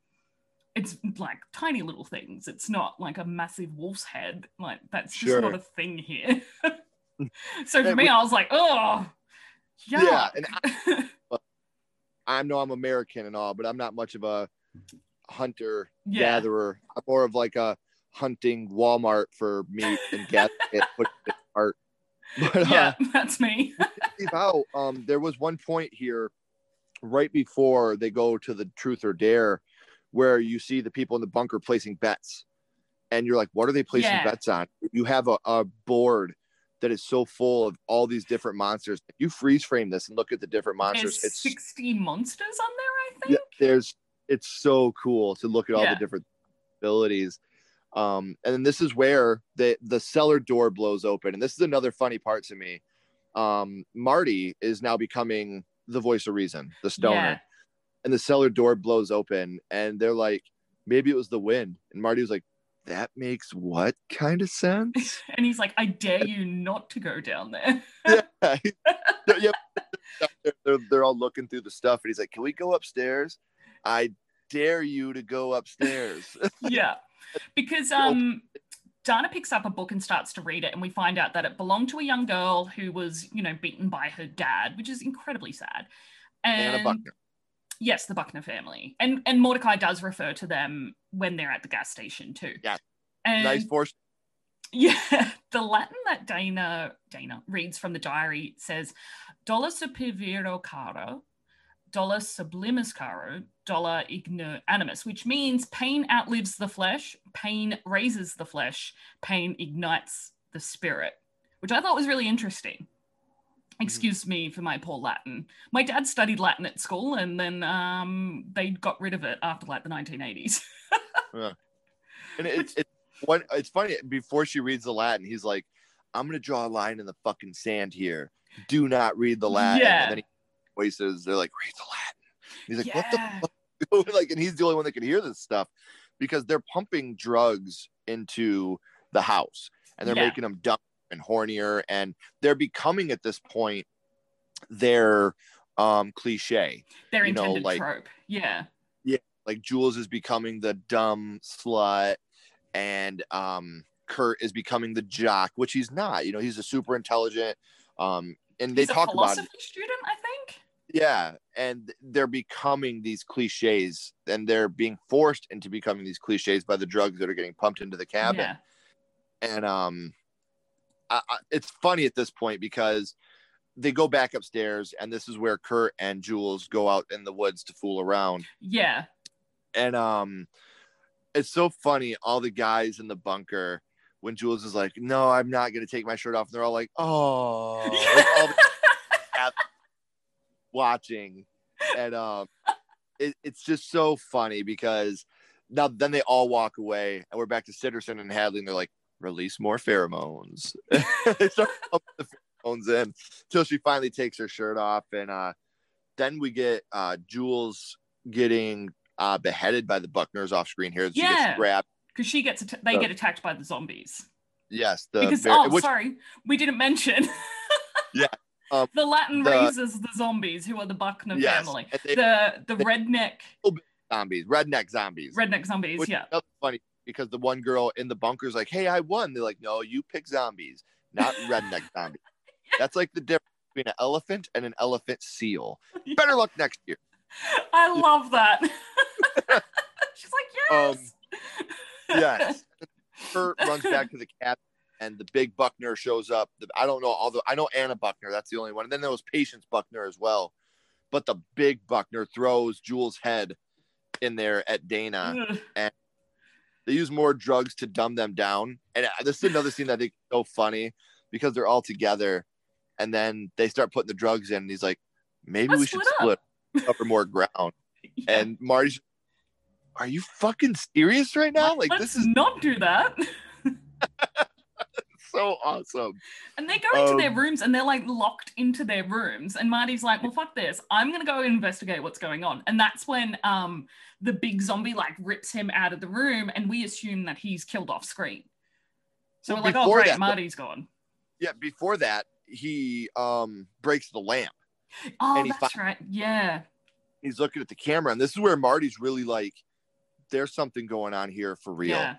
[0.75, 2.47] it's like tiny little things.
[2.47, 4.47] It's not like a massive wolf's head.
[4.59, 5.41] Like that's just Sure.
[5.41, 6.41] not a thing here.
[7.65, 9.05] so for me, I was like, oh,
[9.87, 11.09] Yeah, and yuck."
[12.27, 14.47] I know I'm American and all, but I'm not much of a
[15.29, 16.19] hunter Yeah.
[16.19, 16.79] gatherer.
[16.95, 17.75] I'm more of like a
[18.11, 21.75] hunting Walmart for meat and gather it, put it in a cart.
[22.39, 23.73] But uh, yeah, that's me.
[24.19, 26.31] leave out, um, there was one point here
[27.01, 29.61] right before they go to the truth or dare
[30.11, 32.45] where you see the people in the bunker placing bets.
[33.11, 34.23] And you're like, what are they placing Yeah.
[34.23, 34.67] bets on?
[34.91, 36.33] You have a, a board
[36.81, 39.01] that is so full of all these different monsters.
[39.19, 41.19] You freeze frame this and look at the different monsters.
[41.21, 43.95] There's It's 60 monsters on there, I think yeah, there's
[44.27, 45.93] it's so cool to look at all Yeah.
[45.95, 46.25] the different
[46.81, 47.39] abilities.
[47.93, 51.59] Um, and then this is where the the cellar door blows open, and this is
[51.59, 52.81] another funny part to me.
[53.35, 57.37] Um, Marty is now becoming the voice of reason, the stoner, Yeah.
[58.03, 60.43] and the cellar door blows open, and they're like,
[60.87, 62.43] maybe it was the wind, and Marty was like,
[62.85, 65.21] that makes what kind of sense?
[65.35, 67.83] And he's like, I dare you not to go down there.
[68.41, 68.57] yeah,
[69.39, 69.53] yep.
[70.43, 73.37] They're, they're, they're all looking through the stuff, and he's like, "Can we go upstairs?
[73.85, 74.11] I
[74.49, 76.95] dare you to go upstairs." yeah.
[77.55, 78.41] Because um
[79.03, 81.45] Dana picks up a book and starts to read it, and we find out that
[81.45, 84.89] it belonged to a young girl who was, you know, beaten by her dad, which
[84.89, 85.87] is incredibly sad.
[86.43, 87.13] And Buckner.
[87.79, 88.95] yes, the Buckner family.
[88.99, 92.53] And and Mordecai does refer to them when they're at the gas station too.
[92.63, 92.77] Yeah.
[93.25, 93.93] And nice force.
[94.71, 94.95] Yeah,
[95.51, 98.93] the Latin that Dana Dana reads from the diary says
[99.45, 101.23] "Dolus superviro caro,
[101.91, 103.41] dolus sublimis caro,
[103.71, 110.31] dolor igno animus," which means pain outlives the flesh, pain raises the flesh, pain ignites
[110.53, 111.13] the spirit,
[111.59, 112.87] which I thought was really interesting.
[113.79, 115.47] Excuse me for my poor Latin.
[115.71, 119.65] My dad studied Latin at school, and then um, they got rid of it after
[119.65, 120.61] like the 1980s.
[122.37, 122.87] And it, it,
[123.25, 125.65] when it's funny before she reads the Latin, he's like,
[126.13, 128.31] "I'm gonna draw a line in the fucking sand here.
[128.67, 130.03] Do not read the Latin." Yeah.
[130.03, 130.23] And then he
[130.75, 132.95] voices, they're like, "Read the Latin." He's like, Yeah.
[132.95, 133.51] "What the fuck?"
[134.13, 135.67] like, and he's the only one that can hear this stuff
[136.19, 138.77] because they're pumping drugs into
[139.11, 140.27] the house and they're Yeah.
[140.27, 140.77] making them dumb
[141.11, 143.85] and hornier, and they're becoming at this point
[144.69, 145.35] their
[145.77, 146.83] um cliche.
[147.11, 148.07] Their you know, intended like- trope.
[148.27, 148.63] Yeah.
[149.03, 149.17] Yeah.
[149.45, 152.15] Like Jules is becoming the dumb slut
[152.73, 156.25] and um Kurt is becoming the jock, which he's not.
[156.25, 157.57] You know, he's a super intelligent
[157.97, 160.30] um and they He's a talk about philosophy student, I think.
[160.93, 166.75] Yeah, and they're becoming these cliches and they're being forced into becoming these cliches by
[166.77, 168.41] the drugs that are getting pumped into the cabin.
[168.41, 168.55] Yeah.
[169.41, 170.13] And um
[171.09, 173.15] I, I, it's funny at this point because
[173.77, 177.33] they go back upstairs and this is where Kurt and Jules go out in the
[177.33, 179.05] woods to fool around Yeah.
[179.73, 180.47] and um
[181.33, 183.81] it's so funny all the guys in the bunker
[184.19, 186.73] when jules is like no i'm not gonna take my shirt off and they're all
[186.73, 188.67] like oh like, all the cats
[190.73, 191.45] watching
[191.97, 192.47] and um
[193.19, 195.25] it, it's just so funny because
[195.69, 198.75] now then they all walk away and we're back to Sitterson and Hadley and they're
[198.75, 202.25] like release more pheromones they start pumping the
[202.65, 203.13] pheromones in
[203.49, 205.53] until she finally takes her shirt off and uh
[206.17, 207.97] then we get uh Jules
[208.29, 211.11] getting uh beheaded by the Buckners off screen here.
[211.13, 211.47] She Yeah.
[211.47, 211.87] gets grabbed.
[212.13, 214.27] Because she gets att- they So- get attacked by the zombies.
[214.69, 217.27] Yes, the because bear- oh which- sorry, we didn't mention.
[218.13, 218.27] Yeah,
[218.71, 221.87] um, the Latin the- raises the zombies who are the Buckner yes, family.
[222.05, 223.33] they- The the they- redneck
[224.11, 225.35] zombies, redneck zombies.
[225.35, 226.25] redneck zombies, Which yeah.
[226.33, 229.43] is funny because the one girl in the bunker is like, "Hey, I won." They're
[229.43, 232.21] like, "No, you pick zombies, not redneck zombies."
[232.79, 235.79] That's like the difference between an elephant and an elephant seal.
[236.17, 236.97] Better luck next year.
[237.73, 238.59] I love that.
[240.15, 241.13] She's like, yes.
[242.09, 242.63] Yes.
[243.33, 244.57] Kurt runs back to the cabin,
[245.01, 246.49] and the big Buckner shows up.
[246.77, 248.85] I don't know, although I know Anna Buckner, that's the only one.
[248.85, 250.53] And then there was Patience Buckner as well.
[251.11, 253.55] But the big Buckner throws Jules' head
[254.21, 255.57] in there at Dana.
[255.75, 255.91] and
[256.85, 258.79] They use more drugs to dumb them down.
[258.95, 260.93] And this is another scene that I think is so funny
[261.31, 262.45] because they're all together,
[262.99, 264.57] and then they start putting the drugs in.
[264.57, 264.99] And he's like,
[265.45, 266.39] "Maybe Let's we should split
[266.73, 267.49] split, cover more ground."
[268.15, 268.39] Yeah.
[268.39, 268.99] And Marty's,
[269.95, 271.75] "Are you fucking serious right now?
[271.75, 273.15] Like Let's this is not do that.
[275.31, 276.13] so awesome."
[276.57, 279.55] And they go into their Um, rooms and they're like locked into their rooms.
[279.55, 280.81] And Marty's like, well, fuck this.
[280.91, 282.63] I'm going to go investigate what's going on.
[282.67, 283.87] And that's when um,
[284.21, 287.63] the big zombie like rips him out of the room and we assume that he's
[287.63, 288.43] killed off screen.
[289.41, 290.87] So we're like, oh great, that, Marty's gone.
[291.39, 294.51] Yeah, before that, he um breaks the lamp.
[295.19, 295.97] Oh, that's right.
[296.09, 296.61] Yeah.
[297.21, 299.53] He's looking at the camera, and this is where Marty's really like,
[300.29, 301.97] "There's something going on here for real.
[301.97, 302.15] Yeah.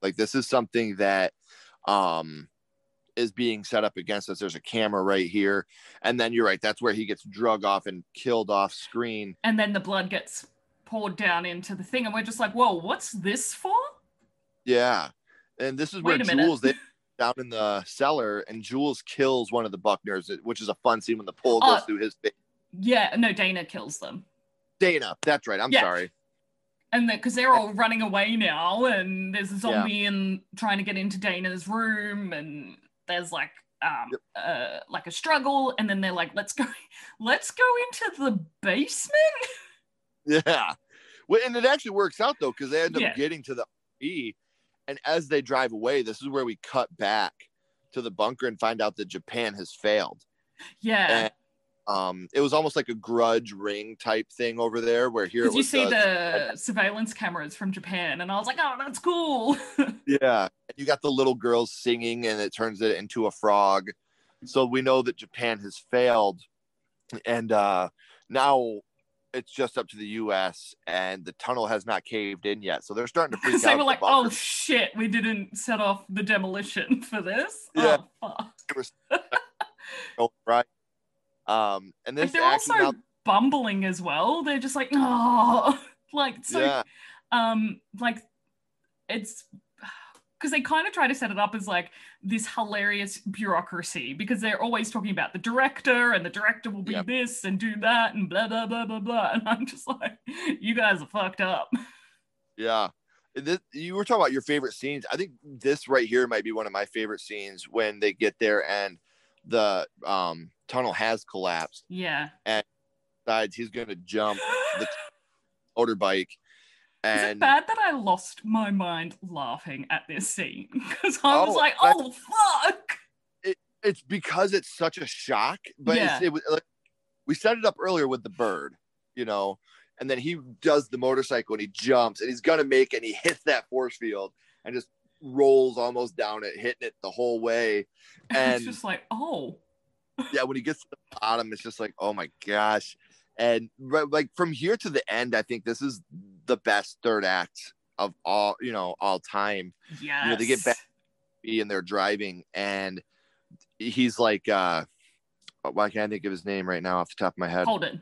[0.00, 1.32] Like this is something that
[1.86, 2.48] um
[3.14, 4.38] is being set up against us.
[4.38, 5.66] There's a camera right here,
[6.02, 6.60] and then you're right.
[6.60, 9.36] That's where he gets drug off and killed off screen.
[9.44, 10.46] And then the blood gets
[10.86, 12.06] poured down into the thing.
[12.06, 13.74] And we're just like, whoa, what's this for?
[14.64, 15.08] Yeah,
[15.58, 16.44] and this is where Wait minute.
[16.44, 16.74] Jules they
[17.18, 21.00] down in the cellar, and Jules kills one of the Buckners, which is a fun
[21.00, 21.84] scene when the pole goes Oh.
[21.84, 22.32] through his face.
[22.78, 23.14] Yeah.
[23.18, 24.24] No, Dana kills them.
[24.80, 25.60] Dana, that's right.
[25.60, 25.82] I'm Yeah.
[25.82, 26.10] sorry.
[26.92, 30.96] And because they're all running away now, and there's a zombie and trying to get
[30.98, 32.76] into Dana's room, and
[33.08, 33.50] there's like
[33.80, 36.64] um uh like a struggle, and then they're like, let's go,
[37.20, 39.16] let's go into the basement.
[40.24, 40.74] Yeah.
[41.28, 43.14] Well, and it actually works out though, because they end up Yeah.
[43.14, 43.66] getting to the
[44.00, 44.34] E,
[44.86, 47.32] and as they drive away, this is where we cut back
[47.92, 50.22] to the bunker and find out that Japan has failed.
[50.80, 51.30] Yeah, And
[51.86, 55.54] um, it was almost like a grudge ring type thing over there, where here it
[55.54, 59.56] you see the surveillance cameras from Japan, and I was like, oh, that's cool.
[60.06, 63.90] yeah, and you got the little girls singing, and it turns it into a frog.
[64.44, 66.40] So we know that Japan has failed,
[67.26, 67.88] and uh,
[68.28, 68.80] now
[69.34, 70.74] it's just up to the U.S.
[70.86, 72.84] and the tunnel has not caved in yet.
[72.84, 73.78] So they're starting to freak Because out.
[73.78, 77.68] were like, oh shit, we didn't set off the demolition for this.
[77.74, 77.98] Yeah.
[78.20, 80.30] Oh, fuck.
[80.46, 80.66] Right.
[81.52, 82.92] Um, and Like they're also
[83.24, 84.42] bumbling as well.
[84.42, 85.78] They're just like, oh,
[86.12, 86.60] like so.
[86.60, 86.82] yeah,
[87.30, 88.22] um like
[89.08, 89.44] it's
[90.38, 91.90] because they kind of try to set it up as like
[92.22, 96.92] this hilarious bureaucracy because they're always talking about the director and the director will be
[96.92, 97.06] Yep.
[97.06, 100.18] this and do that and blah blah blah blah blah and i'm just like
[100.60, 101.70] you guys are fucked up
[102.56, 102.88] yeah.
[103.34, 105.06] This, you were talking about your favorite scenes.
[105.10, 108.34] I think this right here might be one of my favorite scenes when they get
[108.38, 108.98] there and
[109.44, 111.84] the um, tunnel has collapsed.
[111.88, 112.64] yeah And
[113.24, 114.40] Decides he's going to jump
[114.78, 114.86] the
[115.78, 116.28] motorbike,
[117.04, 120.68] Is it And bad that I lost my mind laughing at this scene?
[120.88, 122.98] Because I was Oh, like, oh, fuck.
[123.84, 125.58] it's because it's such a shock.
[125.78, 126.16] But Yeah.
[126.16, 126.62] it's, it was like,
[127.26, 128.74] we set it up earlier with the bird,
[129.14, 129.58] you know,
[130.00, 133.06] and then he does the motorcycle and he jumps and he's gonna make it and
[133.06, 134.32] he hits that force field
[134.64, 134.88] and just
[135.22, 137.86] rolls almost down it, hitting it the whole way.
[138.30, 139.58] And it's just like, oh.
[140.32, 142.96] yeah, when he gets to the bottom, it's just like, oh my gosh.
[143.38, 146.00] And right, like from here to the end, I think this is
[146.46, 149.74] the best third act of all, you know, all time.
[150.00, 150.26] Yes.
[150.28, 150.78] know, they get back-
[151.46, 153.02] And they're driving, and
[153.78, 154.84] he's like, uh,
[155.70, 157.66] why can't I think of his name right now off the top of my head?
[157.66, 158.00] Holden.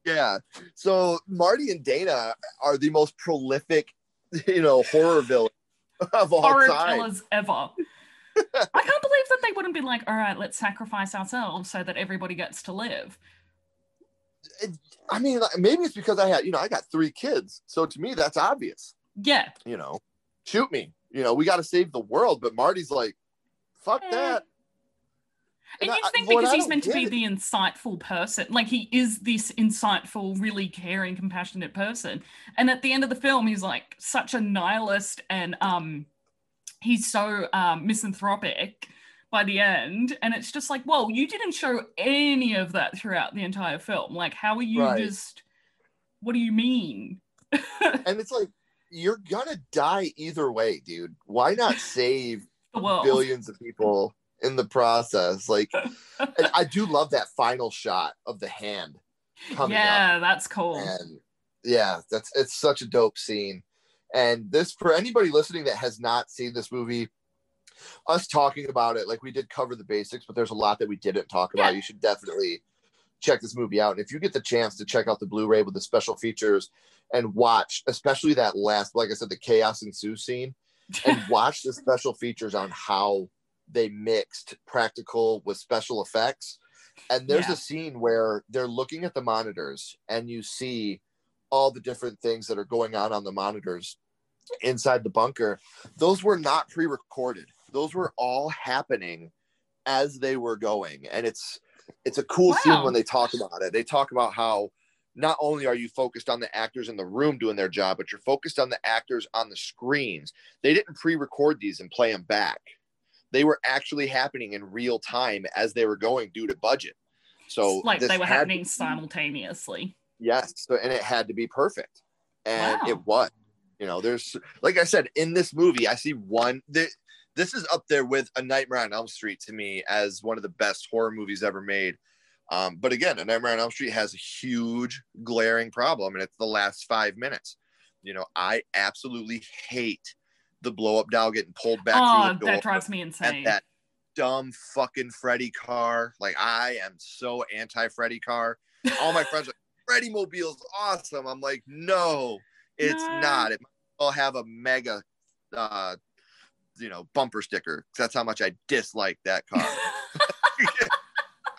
[0.05, 0.39] Yeah.
[0.75, 2.33] So Marty and Dana
[2.63, 3.89] are the most prolific,
[4.47, 5.49] you know, horror villain
[6.13, 6.97] of all Horror time.
[6.97, 7.51] killers ever.
[7.53, 11.97] I can't believe that they wouldn't be like, all right, let's sacrifice ourselves so that
[11.97, 13.17] everybody gets to live.
[15.09, 17.61] I mean, maybe it's because I had, you know, I got three kids.
[17.65, 18.95] So to me, that's obvious.
[19.21, 19.99] Yeah, You know,
[20.45, 20.93] shoot me.
[21.11, 22.39] You know, we got to save the world.
[22.41, 23.15] But Marty's like,
[23.81, 24.11] fuck Eh.
[24.11, 24.43] that.
[25.81, 29.19] And you think because he's meant to be get- the insightful person, like he is
[29.19, 32.21] this insightful, really caring, compassionate person.
[32.57, 36.05] And at the end of the film, he's like such a nihilist and um
[36.81, 38.87] he's so um misanthropic
[39.31, 40.17] by the end.
[40.21, 44.15] And it's just like, well, you didn't show any of that throughout the entire film.
[44.15, 44.97] Like, how are you Right.
[44.97, 45.43] just
[46.21, 47.21] what do you mean?
[47.81, 48.49] And it's like,
[48.91, 51.15] you're going to die either way, dude.
[51.25, 53.03] Why not save The world.
[53.03, 55.49] billions of people in the process.
[55.49, 58.97] Like, and I do love that final shot of the hand
[59.53, 59.83] coming up.
[59.83, 60.77] yeah, that's cool.
[60.77, 61.19] And
[61.63, 63.63] yeah, that's it's such a dope scene.
[64.13, 67.09] And this for anybody listening that has not seen this movie,
[68.07, 70.89] us talking about it, like we did cover the basics, but there's a lot that
[70.89, 71.71] we didn't talk about.
[71.71, 71.75] Yeah.
[71.77, 72.63] You should definitely
[73.21, 73.91] check this movie out.
[73.91, 76.71] And if you get the chance to check out the Blu-ray with the special features
[77.13, 80.55] and watch, especially that last, like I said, the chaos ensues scene,
[81.05, 83.29] and watch the special features on how
[83.71, 86.59] they mixed practical with special effects.
[87.09, 87.53] And there's Yeah.
[87.53, 91.01] a scene where they're looking at the monitors and you see
[91.49, 93.97] all the different things that are going on on the monitors
[94.61, 95.59] inside the bunker.
[95.97, 99.31] Those were not pre recorded, those were all happening
[99.85, 101.07] as they were going.
[101.07, 101.59] And it's,
[102.05, 103.73] it's a cool scene when they talk about it.
[103.73, 104.71] They talk about how
[105.15, 108.11] not only are you focused on the actors in the room doing their job, but
[108.11, 110.31] you're focused on the actors on the screens.
[110.61, 112.61] They didn't pre-record these and play them back.
[113.31, 116.95] They were actually happening in real time as they were going due to budget.
[117.47, 119.95] So like they were to happening simultaneously.
[120.19, 122.01] Yes, so, and it had to be perfect,
[122.45, 122.89] and Wow.
[122.89, 123.29] it was.
[123.79, 126.61] You know, there's like I said in this movie, I see one.
[126.73, 126.89] Th-
[127.35, 130.43] this is up there with A Nightmare on Elm Street to me as one of
[130.43, 131.95] the best horror movies ever made.
[132.51, 136.35] Um, but again, A Nightmare on Elm Street has a huge glaring problem, and it's
[136.37, 137.57] the last five minutes.
[138.03, 140.15] You know, I absolutely hate
[140.61, 143.43] the blow up doll getting pulled back Oh, through the door that drives me insane.
[143.45, 143.63] that
[144.15, 146.13] dumb fucking Freddy car.
[146.19, 148.57] Like I am so anti Freddy car.
[149.01, 149.55] All my friends are like,
[149.87, 151.25] Freddy Mobile's awesome.
[151.25, 152.39] I'm like, no,
[152.77, 153.19] it's No.
[153.19, 153.51] not.
[153.51, 155.01] It might well have a mega
[155.55, 155.95] uh
[156.77, 157.85] you know bumper sticker.
[157.97, 159.65] That's how much I dislike that car.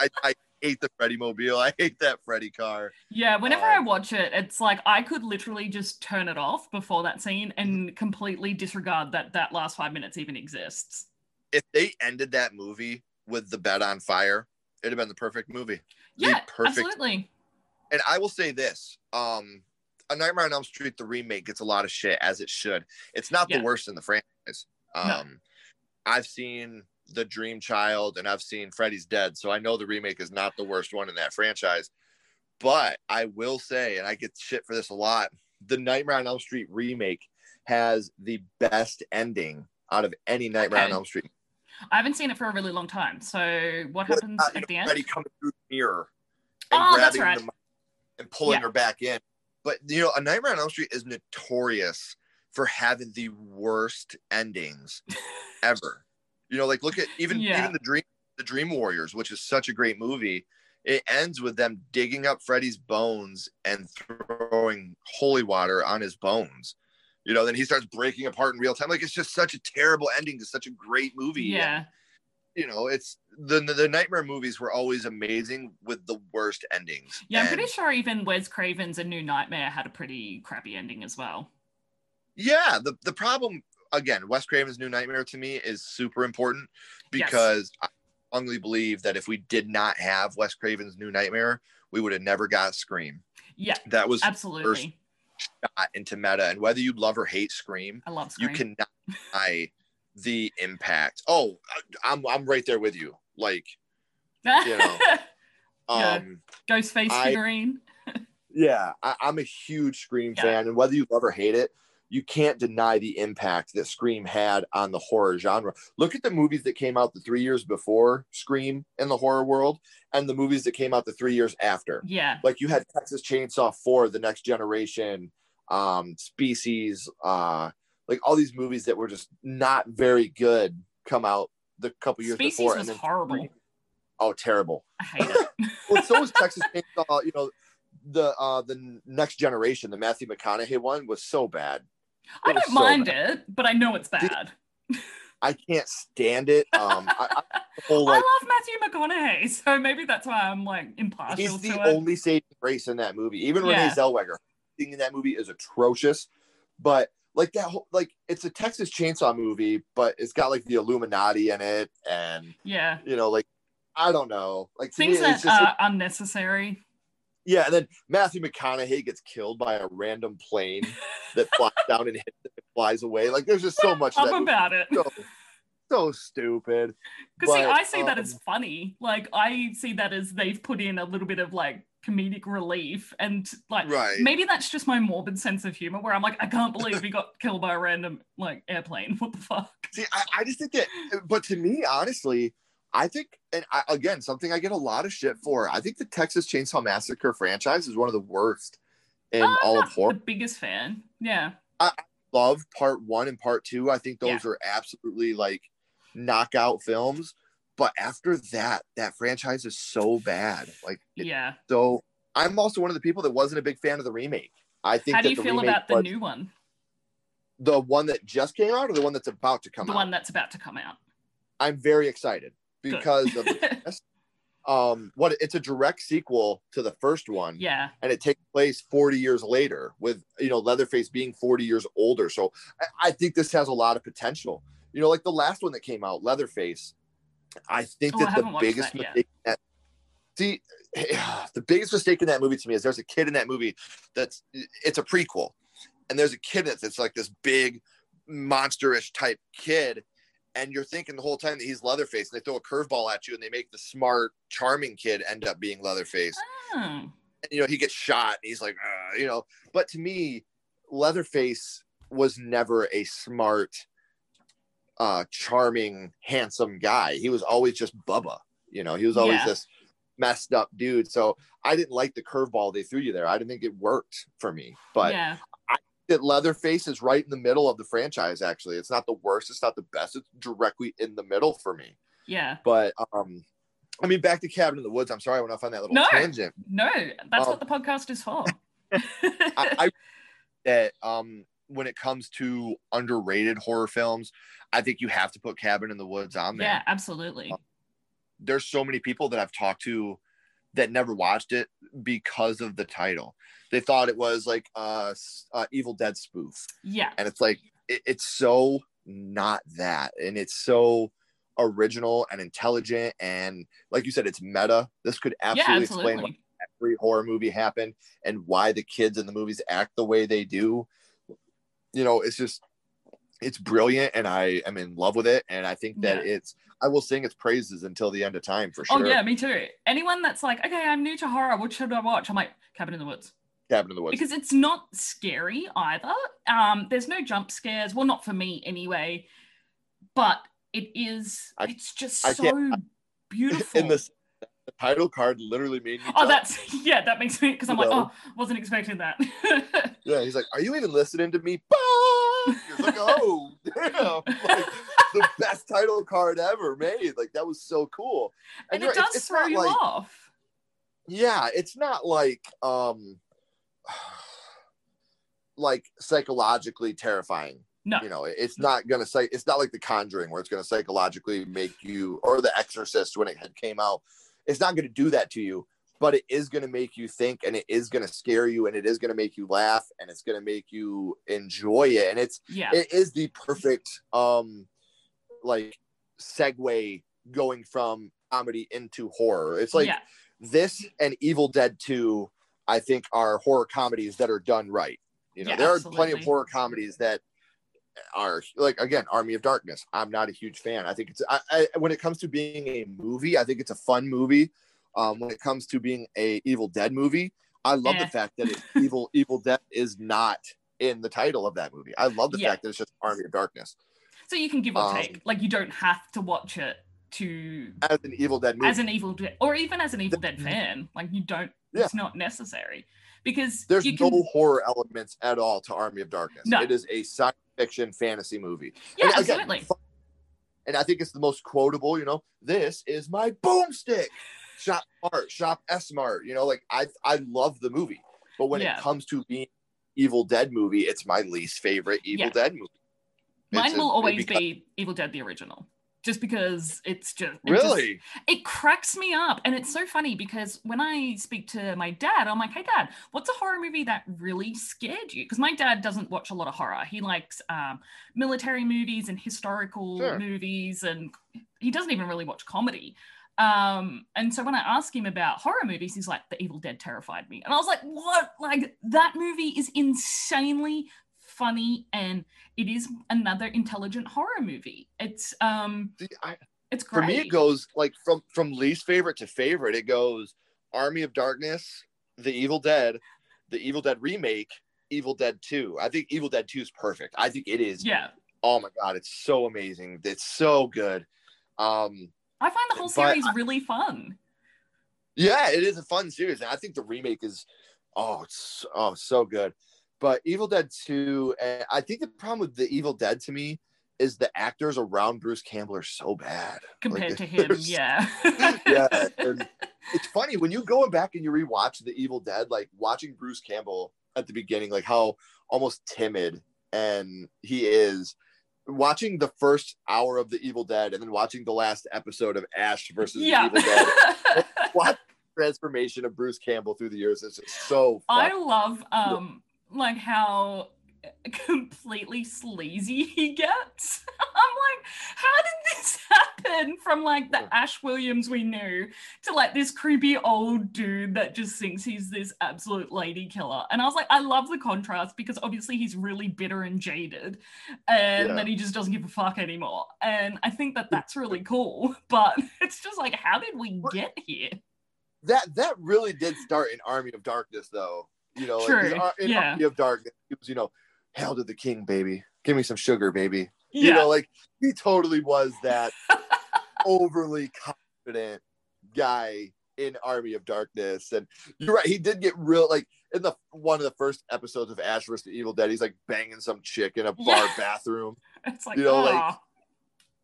[0.00, 1.58] I, I hate the Freddy Mobile.
[1.58, 2.92] I hate that Freddy car.
[3.10, 6.70] yeah, whenever I Um, watch it, it's like I could literally just turn it off
[6.70, 11.06] before that scene and completely disregard that that last five minutes even exists.
[11.52, 14.46] If they ended that movie with the bed on fire,
[14.82, 15.80] it'd have been the perfect movie.
[16.16, 17.30] Yeah, perfect absolutely.
[17.92, 19.62] and I will say this: um,
[20.10, 22.84] A Nightmare on Elm Street, the remake, gets a lot of shit as it should.
[23.14, 23.58] It's not Yeah.
[23.58, 24.66] the worst in the franchise.
[24.94, 25.24] Um, No.
[26.06, 30.20] I've seen The Dream Child and I've seen Freddy's Dead, so I know the remake
[30.20, 31.90] is not the worst one in that franchise.
[32.60, 35.30] But I will say, and I get shit for this a lot,
[35.66, 37.22] the Nightmare on Elm Street remake
[37.64, 41.30] has the best ending out of any Nightmare on Elm Street.
[41.90, 43.20] I haven't seen it for a really long time.
[43.22, 44.86] So what happens uh, at the end?
[44.88, 46.08] Freddy coming through the mirror
[46.70, 47.54] and Oh, that's grabbing right.
[48.18, 48.66] and pulling Yeah.
[48.66, 49.18] her back in.
[49.64, 52.16] But you know, A Nightmare on Elm Street is notorious
[52.52, 55.02] for having the worst endings
[55.62, 56.04] ever.
[56.50, 57.56] You know, like look at even Yeah.
[57.56, 58.02] even the Dream
[58.38, 60.46] the Dream Warriors, which is such a great movie.
[60.84, 66.76] It ends with them digging up Freddy's bones and throwing holy water on his bones.
[67.24, 68.88] You know, then he starts breaking apart in real time.
[68.88, 71.42] Like it's just such a terrible ending to such a great movie.
[71.42, 71.86] yeah.
[72.56, 77.24] you know, it's the the nightmare movies were always amazing with the worst endings.
[77.28, 80.76] Yeah, I'm And, pretty sure even Wes Craven's A New Nightmare had a pretty crappy
[80.76, 81.50] ending as well.
[82.36, 83.62] Yeah, the the problem
[83.92, 86.68] again, Wes Craven's New Nightmare to me is super important
[87.12, 87.30] Yes.
[87.30, 87.88] because I
[88.28, 91.60] strongly believe that if we did not have Wes Craven's New Nightmare,
[91.90, 93.22] we would have never got Scream.
[93.56, 94.96] Yeah, That was absolutely.
[95.76, 98.50] shot into meta, and whether you love or hate Scream, I love Scream.
[98.50, 98.88] you cannot
[99.32, 99.70] deny
[100.16, 101.22] the impact.
[101.28, 101.58] Oh,
[102.04, 103.16] I'm I'm right there with you.
[103.36, 103.66] Like,
[104.44, 104.98] you know,
[105.90, 106.14] Yeah.
[106.14, 107.72] um, Ghostface I-
[108.52, 110.42] Yeah, I, I'm a huge Scream Yeah.
[110.42, 111.70] fan, and whether you love or hate it,
[112.10, 115.72] you can't deny the impact that Scream had on the horror genre.
[115.96, 119.44] Look at the movies that came out the three years before Scream in the horror
[119.44, 119.78] world,
[120.12, 122.02] and the movies that came out the three years after.
[122.04, 122.38] Yeah.
[122.42, 125.30] Like you had Texas Chainsaw 4, The Next Generation,
[125.70, 127.70] um, Species, uh,
[128.08, 131.48] like all these movies that were just not very good come out
[131.78, 132.74] the couple years Species before.
[132.74, 133.46] was and then horrible.
[134.18, 135.70] oh, terrible I hate it.
[135.90, 137.24] well, so was Texas Chainsaw.
[137.24, 137.50] You know,
[138.04, 141.82] the uh the next generation, the Matthew McConaughey one was so bad.
[142.44, 144.52] I don't mind it, but I know it's bad.
[145.42, 146.66] I can't stand it.
[146.74, 151.36] Um, I, I, whole, I love Matthew McConaughey, so maybe that's why I'm like impartial
[151.36, 151.80] he's the it.
[151.86, 153.46] only saving grace in that movie.
[153.46, 153.82] Even Yeah.
[153.82, 154.36] Renee Zellweger,
[154.78, 156.28] thing in that movie is atrocious.
[156.78, 160.74] But like that whole like it's a Texas Chainsaw movie, but it's got like the
[160.74, 162.98] Illuminati in it, and yeah.
[163.04, 163.46] you know, like
[163.96, 166.82] I don't know, like Things me, that just are unnecessary.
[167.46, 170.82] Yeah, and then Matthew McConaughey gets killed by a random plane
[171.36, 173.30] that flies down and hits him and flies away.
[173.30, 174.14] Like there's just so much.
[174.16, 174.88] that about it.
[174.92, 175.10] So,
[175.90, 176.94] so stupid.
[177.38, 178.96] Because see, I see that um, as funny.
[179.00, 183.12] Like I see that as they've put in a little bit of like comedic relief,
[183.18, 184.16] and like Right.
[184.20, 187.10] maybe that's just my morbid sense of humor, where I'm like, I can't believe he
[187.10, 189.16] got killed by a random like airplane.
[189.18, 189.70] What the fuck?
[189.92, 190.86] See, I, I just think that,
[191.26, 192.54] but to me, honestly,
[192.92, 195.68] I think, and I, again, something I get a lot of shit for.
[195.68, 198.78] I think the Texas Chainsaw Massacre franchise is one of the worst
[199.32, 200.14] in I'm all of horror.
[200.14, 201.02] the biggest fan.
[201.20, 201.92] Yeah, I
[202.32, 203.90] Love part one and part two.
[203.90, 204.50] I think those Yeah.
[204.50, 205.62] are absolutely like
[206.14, 207.34] knockout films.
[207.76, 210.70] But after that, that franchise is so bad.
[210.84, 211.54] Like, yeah.
[211.68, 214.52] so I'm also one of the people that wasn't a big fan of the remake.
[214.84, 216.52] I think How do you feel about the new one,
[217.58, 219.94] the one that just came out or the one that's about to come the out?
[219.94, 220.96] The one that's about to come out?
[221.58, 222.52] I'm very excited.
[222.82, 224.00] Because of the
[224.66, 227.56] um what it's a direct sequel to the first one.
[227.58, 231.86] Yeah, and it takes place 40 years later with you know leatherface being 40 years
[231.96, 232.28] older.
[232.28, 234.62] So I, I think this has a lot of potential.
[234.92, 236.94] You know like the last one that came out leatherface
[237.68, 239.58] i think Oh, that haven't the biggest that mistake that,
[240.38, 240.62] see
[241.54, 243.76] the biggest mistake in that movie to me is there's a kid in that movie
[244.14, 244.42] that's
[244.84, 245.50] it's a prequel.
[246.08, 247.80] And there's a kid that's it's like this big
[248.28, 250.02] monsterish type kid
[250.54, 253.26] and you're thinking the whole time that he's Leatherface, and they throw a curveball at
[253.28, 256.36] you, and they make the smart, charming kid end up being Leatherface.
[256.74, 256.78] Oh,
[257.42, 259.46] And, you know, he gets shot, and he's like, "Uh," you know.
[259.72, 260.44] But to me,
[260.90, 263.74] Leatherface was never a smart,
[264.98, 267.14] uh, charming, handsome guy.
[267.14, 268.38] He was always just Bubba.
[268.70, 269.46] You know, he was always Yeah.
[269.46, 269.66] this
[270.18, 271.10] messed up dude.
[271.10, 273.26] So I didn't like the curveball they threw you there.
[273.26, 274.76] I didn't think it worked for me.
[274.92, 275.38] But yeah,
[276.10, 278.42] that Leatherface is right in the middle of the franchise.
[278.42, 279.48] Actually, it's not the worst.
[279.50, 280.14] It's not the best.
[280.16, 281.96] It's directly in the middle for me.
[282.26, 282.58] yeah.
[282.64, 283.44] But um,
[284.02, 285.10] I mean, back to Cabin in the Woods.
[285.10, 286.06] I'm sorry I went off on that little No.
[286.10, 286.54] tangent.
[286.70, 286.88] No,
[287.30, 288.44] that's Um, what the podcast is for.
[288.92, 289.90] I, I
[290.64, 294.32] that um when it comes to underrated horror films,
[294.72, 296.66] I think you have to put Cabin in the Woods on there.
[296.66, 297.54] yeah, absolutely.
[298.40, 300.18] There's so many people that I've talked to
[300.74, 301.68] that never watched it
[302.02, 303.34] because of the title.
[303.70, 305.14] They thought it was like a
[305.70, 306.66] Evil Dead spoof.
[306.82, 307.58] Yeah, and it's like
[307.88, 310.12] it, it's so not that.
[310.22, 311.10] And it's so
[311.58, 313.14] original and intelligent.
[313.20, 314.88] And like you said it's meta.
[315.04, 316.30] This could yeah, absolutely, explain why
[316.80, 317.94] every horror movie happened
[318.24, 320.86] and why the kids in the movies act the way they do.
[321.92, 322.62] You know it's just
[323.42, 326.34] it's brilliant and i am in love with it and i think that Yeah.
[326.34, 329.22] it's i will sing its praises until the end of time for sure Oh yeah,
[329.22, 329.66] me too.
[329.86, 331.56] Anyone that's like, okay, I'm new to horror.
[331.56, 332.30] What should I watch?
[332.30, 333.32] I'm like, Cabin in the Woods.
[333.68, 336.12] cabin in the woods because it's not scary either.
[336.46, 337.94] Um, there's no jump scares.
[337.94, 339.26] Well, not for me anyway.
[340.14, 340.38] But
[340.72, 341.52] it is.
[341.58, 342.72] I- it's just I so
[343.28, 343.80] beautiful.
[343.80, 344.10] in this
[344.66, 346.28] the title card literally made me oh, jump.
[346.30, 347.04] that's yeah.
[347.04, 349.16] That makes me because I'm like, oh, wasn't expecting that.
[350.02, 351.76] Yeah, he's like, "Are you even listening to me?" Bah!
[352.46, 354.66] He's like, "Oh, damn!" Like
[355.14, 357.14] the best title card ever made.
[357.16, 358.32] Like that was so cool.
[358.72, 360.30] and you're it does it's throw not you like- off.
[361.08, 363.18] Yeah, it's not like um,
[365.56, 367.60] like psychologically terrifying.
[367.84, 367.98] No.
[368.02, 371.44] You know, it's not gonna say it's not like The Conjuring where it's gonna psychologically
[371.46, 374.02] make you or The Exorcist when it came out.
[374.46, 375.66] It's not gonna do that to you,
[376.00, 378.86] but it is gonna make you think, and it is gonna scare you, and it
[378.86, 382.70] is gonna make you laugh, and it's gonna make you enjoy it, and it's Yeah.
[382.72, 384.66] it is the perfect um
[385.44, 385.78] like
[386.20, 389.60] segue going from comedy into horror.
[389.60, 390.00] It's like yeah.
[390.40, 392.30] this and Evil Dead 2,
[392.66, 394.98] I think, are horror comedies that are done right.
[395.34, 397.20] You know, Yeah, there are plenty of horror comedies that
[398.14, 399.84] are like again, Army of Darkness.
[399.92, 400.86] I'm not a huge fan.
[400.86, 403.70] I think it's I, I when it comes to being a movie, I think it's
[403.70, 404.50] a fun movie.
[404.96, 407.32] Um, when it comes to being a Evil Dead movie,
[407.64, 408.04] I love Yeah.
[408.04, 410.38] the fact that it's Evil Evil Dead is not
[410.78, 411.92] in the title of that movie.
[411.98, 412.50] I love the Yeah.
[412.50, 413.76] fact that it's just Army of Darkness
[414.28, 415.20] So you can give or um, take.
[415.24, 416.76] Like you don't have to watch it
[417.12, 418.68] to as an Evil Dead movie.
[418.68, 420.88] as an Evil Dead or even as an Evil Dead fan.
[420.94, 421.50] Like you don't.
[421.72, 421.84] Yeah.
[421.84, 422.84] It's not necessary
[423.22, 424.24] because There's no can.
[424.32, 426.46] horror elements at all to Army of Darkness.
[426.46, 426.62] No.
[426.62, 428.72] It is a science fiction fantasy movie.
[428.98, 429.60] Yeah, And absolutely.
[429.60, 429.74] fu-
[430.66, 431.98] and I think it's the most quotable.
[431.98, 434.06] You know, this is my boomstick.
[434.60, 436.24] Shop smart, shop S smart.
[436.26, 438.00] You know, like I I love the movie,
[438.38, 438.76] but when Yeah.
[438.78, 439.46] it comes to being
[439.96, 442.30] Evil Dead movie, it's my least favorite Evil Yeah.
[442.32, 442.66] Dead movie.
[443.52, 445.66] Mine It's will it always becomes- be Evil Dead the original,
[446.04, 448.00] just because it's just it just- really.
[448.28, 452.28] it cracks me up, and it's so funny because when I speak to my dad,
[452.28, 455.80] I'm like, "Hey, Dad, what's a horror movie that really scared you?" Because my dad
[455.82, 456.84] doesn't watch a lot of horror.
[456.84, 457.80] He likes um,
[458.14, 460.18] military movies and historical Sure.
[460.18, 461.12] movies, and
[461.58, 462.94] he doesn't even really watch comedy.
[463.38, 466.78] Um, and so when I ask him about horror movies, he's like, The Evil Dead
[466.78, 467.42] terrified me.
[467.44, 468.32] And I was like, What?
[468.40, 470.86] Like, that movie is insanely
[471.20, 472.24] funny and
[472.56, 474.88] it is another intelligent horror movie.
[474.98, 476.36] It's um See, I,
[476.70, 477.02] it's great.
[477.02, 479.74] for me, it goes like from from least favorite to favorite.
[479.74, 480.34] It goes
[480.74, 481.84] Army of Darkness,
[482.18, 482.98] The Evil Dead,
[483.48, 484.50] The Evil Dead remake,
[484.90, 485.78] Evil Dead Two.
[485.80, 487.14] I think Evil Dead Two is perfect.
[487.16, 487.84] I think it is.
[487.86, 488.08] yeah.
[488.42, 490.00] Oh my god, it's so amazing.
[490.04, 491.06] It's so good.
[491.58, 492.10] Um,
[492.40, 494.16] I find the whole series really fun.
[495.16, 497.46] yeah, it is a fun series, and I think the remake is
[497.96, 499.52] oh, it's oh so good.
[500.00, 503.60] But Evil Dead Two, and I think the problem with the Evil Dead to me
[503.98, 508.08] is the actors around Bruce Campbell are so bad Compared Like, to him, yeah.
[508.66, 509.46] yeah, and
[509.94, 513.40] it's funny when you go back and you rewatch The Evil Dead, like watching Bruce
[513.40, 515.16] Campbell at the beginning, like how
[515.50, 516.40] almost timid
[516.72, 518.14] and he is.
[518.66, 522.44] Watching the first hour of The Evil Dead and then watching the last episode of
[522.56, 523.48] Ash versus yeah.
[523.48, 524.98] The Evil Dead, what
[525.36, 529.42] transformation of Bruce Campbell through the years is just so I love um
[529.72, 530.68] like how
[531.46, 534.04] completely sleazy he gets.
[534.20, 534.86] I'm like,
[535.16, 538.86] how did this happen from like the Ash Williams we knew
[539.22, 543.64] to like this creepy old dude that just thinks he's this absolute lady killer?
[543.70, 547.38] And I was like, I love the contrast because obviously he's really bitter and jaded
[547.88, 548.34] and Yeah.
[548.34, 549.86] that he just doesn't give a fuck anymore.
[550.02, 551.94] And I think that that's really cool.
[552.08, 554.50] But it's just like, how did we get here?
[555.22, 558.08] that that really did start in Army of Darkness, though.
[558.36, 559.50] You know, like, True, in in yeah.
[559.52, 560.70] Army of Darkness, it was you know,
[561.14, 562.24] hail to the king, baby.
[562.44, 563.50] Give me some sugar, baby.
[563.72, 563.82] Yeah.
[563.82, 564.28] You know, like
[564.60, 565.92] he totally was that
[566.86, 567.50] overly
[568.04, 568.42] confident
[568.96, 571.12] guy in Army of Darkness.
[571.12, 571.26] And
[571.58, 574.80] you're right, he did get real like in the one of the first episodes of
[574.80, 575.24] Ash vs.
[575.24, 578.84] the Evil Dead, he's like banging some chick in a bar bathroom, it's like, you
[578.84, 579.34] know, like-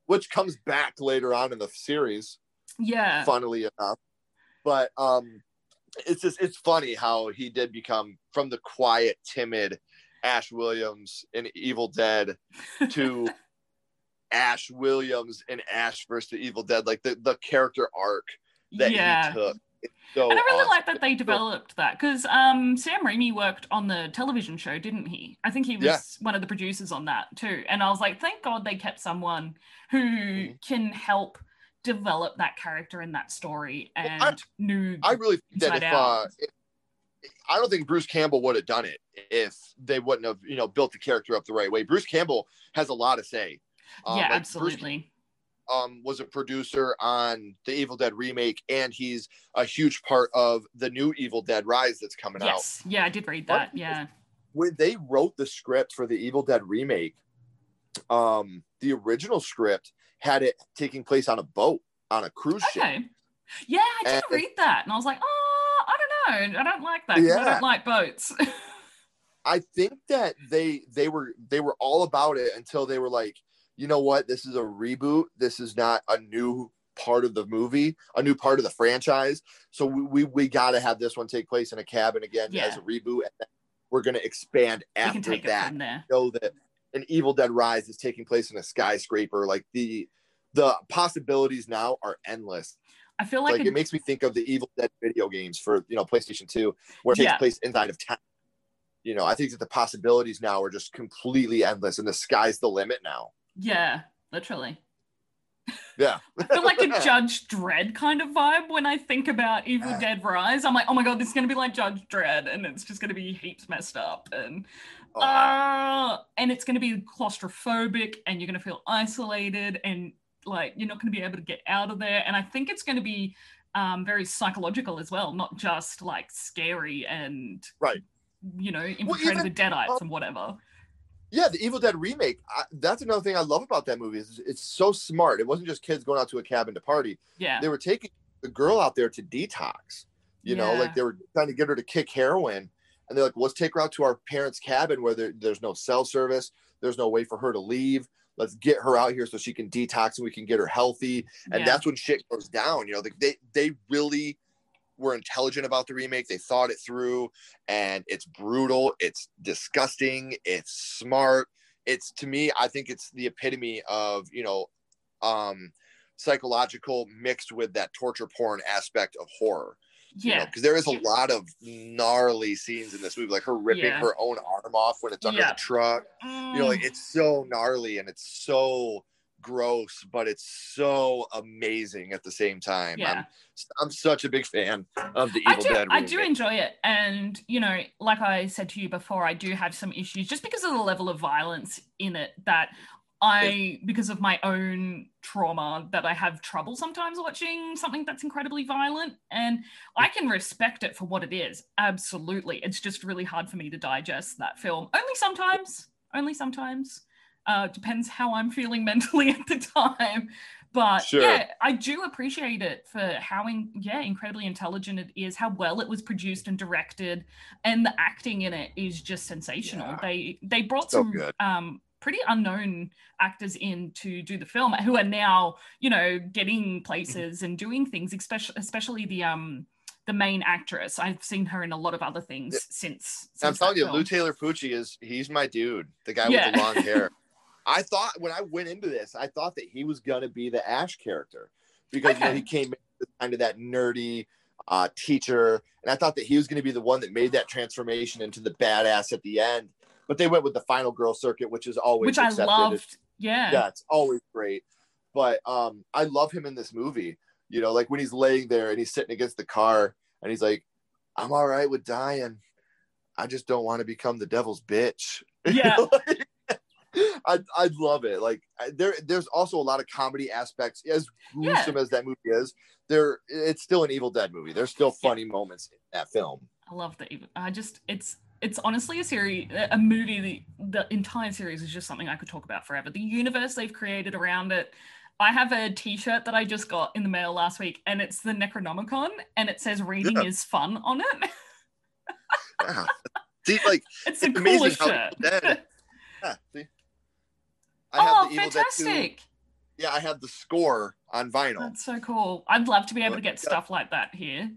[0.07, 2.39] which comes back later on in the series.
[2.79, 3.25] yeah.
[3.25, 3.99] funnily enough.
[4.65, 5.41] But um
[6.07, 9.79] it's just it's funny how he did become from the quiet, timid
[10.27, 12.37] Ash Williams in Evil Dead
[12.91, 13.29] to
[14.33, 18.27] Ash Williams in Ash versus the Evil Dead, like the, the character arc
[18.73, 19.33] that yeah.
[19.33, 19.57] he took.
[20.15, 20.69] So and I really awesome.
[20.71, 25.07] like that they developed that because um, Sam Raimi worked on the television show, didn't
[25.07, 25.39] he?
[25.45, 25.99] I think he was Yeah.
[26.21, 27.63] one of the producers on that too.
[27.69, 29.55] And I was like, thank God they kept someone
[29.91, 30.61] who Mhm.
[30.67, 31.39] can help
[31.85, 34.99] develop that character in that story and I- knew.
[35.05, 36.51] I really think that if, uh, if
[37.49, 38.99] I don't think Bruce Campbell would have done it
[39.31, 41.83] if they wouldn't have, you know, built the character up the right way.
[41.83, 43.59] Bruce Campbell has a lot to say.
[44.05, 45.13] Um, yeah, like, Bruce absolutely.
[45.73, 50.65] um, was a producer on the Evil Dead remake, and he's a huge part of
[50.75, 52.47] the new Evil Dead Rise that's coming out.
[52.47, 52.83] Yes.
[52.87, 53.71] Yeah, I did read that.
[53.75, 54.07] Yeah.
[54.53, 57.15] When they wrote the script for the Evil Dead remake,
[58.11, 63.05] um, the original script had it taking place on a boat on a cruise ship.
[63.69, 64.83] Yeah, I did And- read that.
[64.85, 65.36] And I was like, oh,
[66.27, 66.59] I don't know.
[66.61, 68.33] I don't like that 'cause I don't like boats.
[69.45, 73.37] I think that they they were they were all about it until they were like,
[73.77, 75.25] you know what, this is a reboot.
[75.37, 79.43] This is not a new part of the movie, a new part of the franchise.
[79.71, 82.49] So we we, we got to have this one take place in a cabin again
[82.53, 82.65] Yeah.
[82.67, 83.49] as a reboot, and then
[83.91, 85.73] we're going to expand after that.
[86.11, 86.53] Know that
[86.95, 89.47] an Evil Dead Rise is taking place in a skyscraper.
[89.47, 90.09] Like the
[90.55, 92.79] the possibilities now are endless.
[93.19, 95.59] I feel like, Like, a- it makes me think of the Evil Dead video games
[95.59, 97.37] for you know PlayStation Two, where it takes Yeah.
[97.39, 98.19] place inside of town.
[99.05, 102.59] You know, I think that the possibilities now are just completely endless, and the sky's
[102.59, 103.33] the limit now.
[103.55, 104.03] yeah,
[104.33, 104.79] literally.
[105.99, 109.99] Yeah, I feel like a Judge Dredd kind of vibe when I think about Evil.
[109.99, 110.65] Dead Rise.
[110.65, 113.01] I'm like, oh my god, this is gonna be like Judge Dredd, and it's just
[113.01, 114.67] gonna be heaps messed up, and
[115.15, 115.23] Oh.
[115.23, 120.13] uh, and it's gonna be claustrophobic, and you're gonna feel isolated, and
[120.47, 122.23] like you're not gonna be able to get out of there.
[122.27, 123.35] And I think it's gonna be
[123.75, 128.03] um, very psychological as well, not just like scary and Right.
[128.57, 130.55] you know, infiltrating even, the Deadites uh, and whatever.
[131.31, 131.49] yeah.
[131.49, 132.39] The Evil Dead remake.
[132.49, 134.19] I, that's another thing I love about that movie.
[134.19, 135.41] Is it's so smart.
[135.41, 137.19] It wasn't just kids going out to a cabin to party.
[137.39, 137.61] Yeah.
[137.61, 138.11] They were taking
[138.43, 140.07] the girl out there to detox.
[140.43, 142.71] You know, like they were trying to get her to kick heroin,
[143.09, 145.75] and they're like, "Let's take her out to our parents' cabin where there, there's no
[145.75, 146.53] cell service.
[146.81, 148.07] There's no way for her to leave.
[148.37, 151.27] Let's get her out here so she can detox and we can get her healthy."
[151.53, 151.67] And yeah.
[151.67, 152.89] that's when shit goes down.
[152.89, 154.39] You know, they they really
[154.99, 156.27] were intelligent about the remake.
[156.29, 157.31] They thought it through,
[157.69, 158.95] and it's brutal.
[158.99, 160.37] It's disgusting.
[160.45, 161.49] It's smart.
[161.85, 164.67] It's to me, I think it's the epitome of you know,
[165.23, 165.73] um,
[166.17, 169.77] psychological mixed with that torture porn aspect of horror.
[170.17, 170.45] Yeah.
[170.47, 174.01] because there is a lot of gnarly scenes in this movie, like her ripping Yeah.
[174.01, 175.53] her own arm off when it's under Yeah.
[175.53, 176.05] the truck.
[176.23, 176.87] You know, like Mm.
[176.87, 179.05] it's so gnarly and it's so
[179.43, 180.45] gross, but it's
[180.75, 182.99] so amazing at the same time.
[182.99, 183.13] Yeah.
[183.13, 183.27] I'm
[183.81, 185.89] I'm such a big fan of the I Evil do, Dead.
[185.91, 186.73] I do enjoy it.
[186.85, 190.43] And, you know, like I said to you before, I do have some issues just
[190.43, 192.71] because of the level of violence in it that
[193.23, 198.65] I, because of my own trauma, that I have trouble sometimes watching something that's incredibly
[198.65, 199.15] violent.
[199.31, 199.61] And
[199.97, 201.63] I can respect it for what it is.
[201.79, 202.59] Absolutely.
[202.59, 204.89] It's just really hard for me to digest that film.
[204.95, 205.89] Only sometimes.
[206.15, 207.03] Only sometimes.
[207.47, 210.29] Uh, depends how I'm feeling mentally at the time.
[210.73, 211.23] But Sure.
[211.23, 215.81] yeah, I do appreciate it for how in, yeah incredibly intelligent it is, how well
[215.81, 217.25] it was produced and directed,
[217.65, 219.87] and the acting in it is just sensational.
[219.93, 219.99] Yeah.
[220.03, 221.35] They they brought So some good.
[221.41, 222.89] um pretty unknown
[223.21, 227.85] actors in to do the film who are now you know getting places and doing
[227.85, 229.67] things, especially especially the um
[230.07, 231.01] the main actress.
[231.01, 232.61] I've seen her in a lot of other things Yeah.
[232.71, 233.29] since.
[233.43, 233.97] I'm since telling that you, film.
[233.97, 235.89] Lou Taylor Pucci is he's my dude.
[236.05, 236.47] The guy Yeah.
[236.47, 237.11] with the long hair.
[237.67, 240.63] I thought when I went into this, I thought that he was gonna be the
[240.69, 241.51] Ash character
[241.91, 244.27] because you know, he came in kind of that nerdy
[244.69, 247.49] uh, teacher, and I thought that he was gonna be the one that made that
[247.49, 249.71] transformation into the badass at the end.
[250.09, 252.47] But they went with the final girl circuit, which is always which I accepted.
[252.47, 252.99] loved.
[253.19, 253.51] Yeah.
[253.51, 254.63] yeah, it's always great.
[255.15, 257.19] But um, I love him in this movie.
[257.49, 260.43] You know, like when he's laying there and he's sitting against the car and he's
[260.43, 260.65] like,
[261.17, 262.39] "I'm all right with dying.
[263.17, 265.77] I just don't want to become the devil's bitch." Yeah.
[267.27, 268.21] I I love it.
[268.23, 268.43] Like
[268.73, 270.83] there there's also a lot of comedy aspects.
[270.91, 272.55] As gruesome as that movie is,
[272.89, 274.53] there it's still an Evil Dead movie.
[274.53, 276.41] There's still funny moments in that film.
[276.71, 277.07] I love the.
[277.35, 280.45] I just it's it's honestly a series, a movie.
[280.59, 282.91] The, the entire series is just something I could talk about forever.
[282.91, 284.73] The universe they've created around it.
[285.19, 288.21] I have a T-shirt that I just got in the mail last week, and it's
[288.21, 289.09] the Necronomicon,
[289.39, 290.25] and it says "Reading Yeah.
[290.25, 291.31] is fun" on it.
[292.67, 292.87] wow.
[293.47, 295.15] See, like It's the It's amazing coolest how shirt.
[295.21, 295.63] Dead-
[296.23, 296.65] yeah, see.
[297.93, 299.21] I oh, have the Evil Dead 2 fantastic!
[299.79, 301.61] yeah, I have the score on vinyl.
[301.61, 302.45] That's so cool.
[302.49, 304.51] I'd love to be able to get stuff like that here.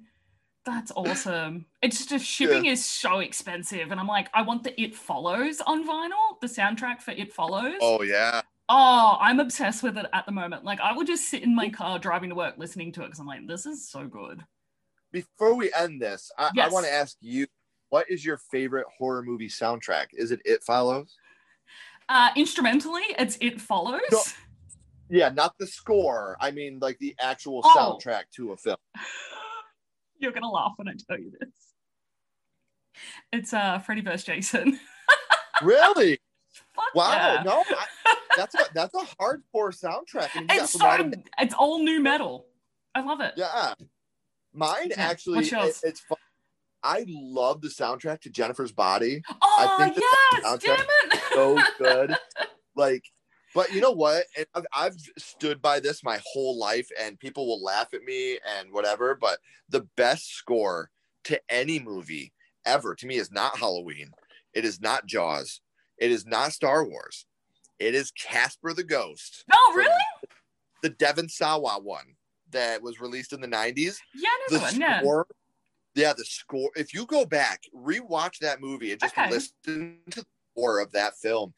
[0.69, 1.65] That's awesome.
[1.81, 5.83] It's just shipping is so expensive, and I'm like, I want the It Follows on
[5.87, 7.77] vinyl, the soundtrack for It Follows.
[7.81, 8.41] Oh yeah.
[8.69, 10.63] Oh, I'm obsessed with it at the moment.
[10.63, 13.19] Like, I will just sit in my car driving to work listening to it because
[13.19, 14.43] I'm like, this is so good.
[15.11, 17.47] Before we end this, I, I want to ask you,
[17.89, 20.09] what is your favorite horror movie soundtrack?
[20.13, 21.15] Is it It Follows?
[22.09, 24.01] Uh, instrumentally, it's It Follows.
[24.11, 24.21] No.
[25.09, 26.37] Yeah, not the score.
[26.39, 27.97] I mean, like the actual Oh.
[27.99, 28.77] soundtrack to a film.
[30.19, 31.49] You're gonna laugh when I tell you this.
[33.31, 34.23] It's uh Freddy vs.
[34.23, 34.79] Jason.
[35.61, 36.17] Really?
[36.73, 37.11] Fuck Wow.
[37.11, 37.43] yeah.
[37.43, 40.33] No, I, that's a that's a hardcore soundtrack.
[40.35, 42.45] You got It's so it's all nu metal.
[42.95, 43.33] I love it.
[43.35, 43.73] yeah.
[44.53, 44.95] Mine Yeah.
[45.09, 46.17] actually, it- it's fun.
[46.81, 49.21] I love the soundtrack to Jennifer's Body.
[49.41, 51.21] Oh think that yes, that damn it.
[51.33, 52.15] so good.
[52.77, 53.03] like,
[53.55, 54.25] but you know what?
[54.37, 58.37] And I've, I've stood by this my whole life, and people will laugh at me
[58.57, 59.15] and whatever.
[59.15, 59.39] But
[59.69, 60.89] the best score
[61.25, 62.33] to any movie
[62.65, 64.11] ever to me is not Halloween.
[64.53, 65.61] It is not Jaws.
[65.97, 67.25] It is not Star Wars.
[67.79, 69.89] It is Casper the Ghost, oh really?
[70.81, 72.15] the Devon Sawa one
[72.51, 73.97] that was released in the '90s.
[74.13, 74.79] Yeah, know The the one.
[74.81, 74.99] Yeah.
[74.99, 75.27] score,
[75.95, 76.69] yeah, the score.
[76.75, 79.29] If you go back, rewatch that movie, and just Okay.
[79.29, 81.53] listen to the score of that film.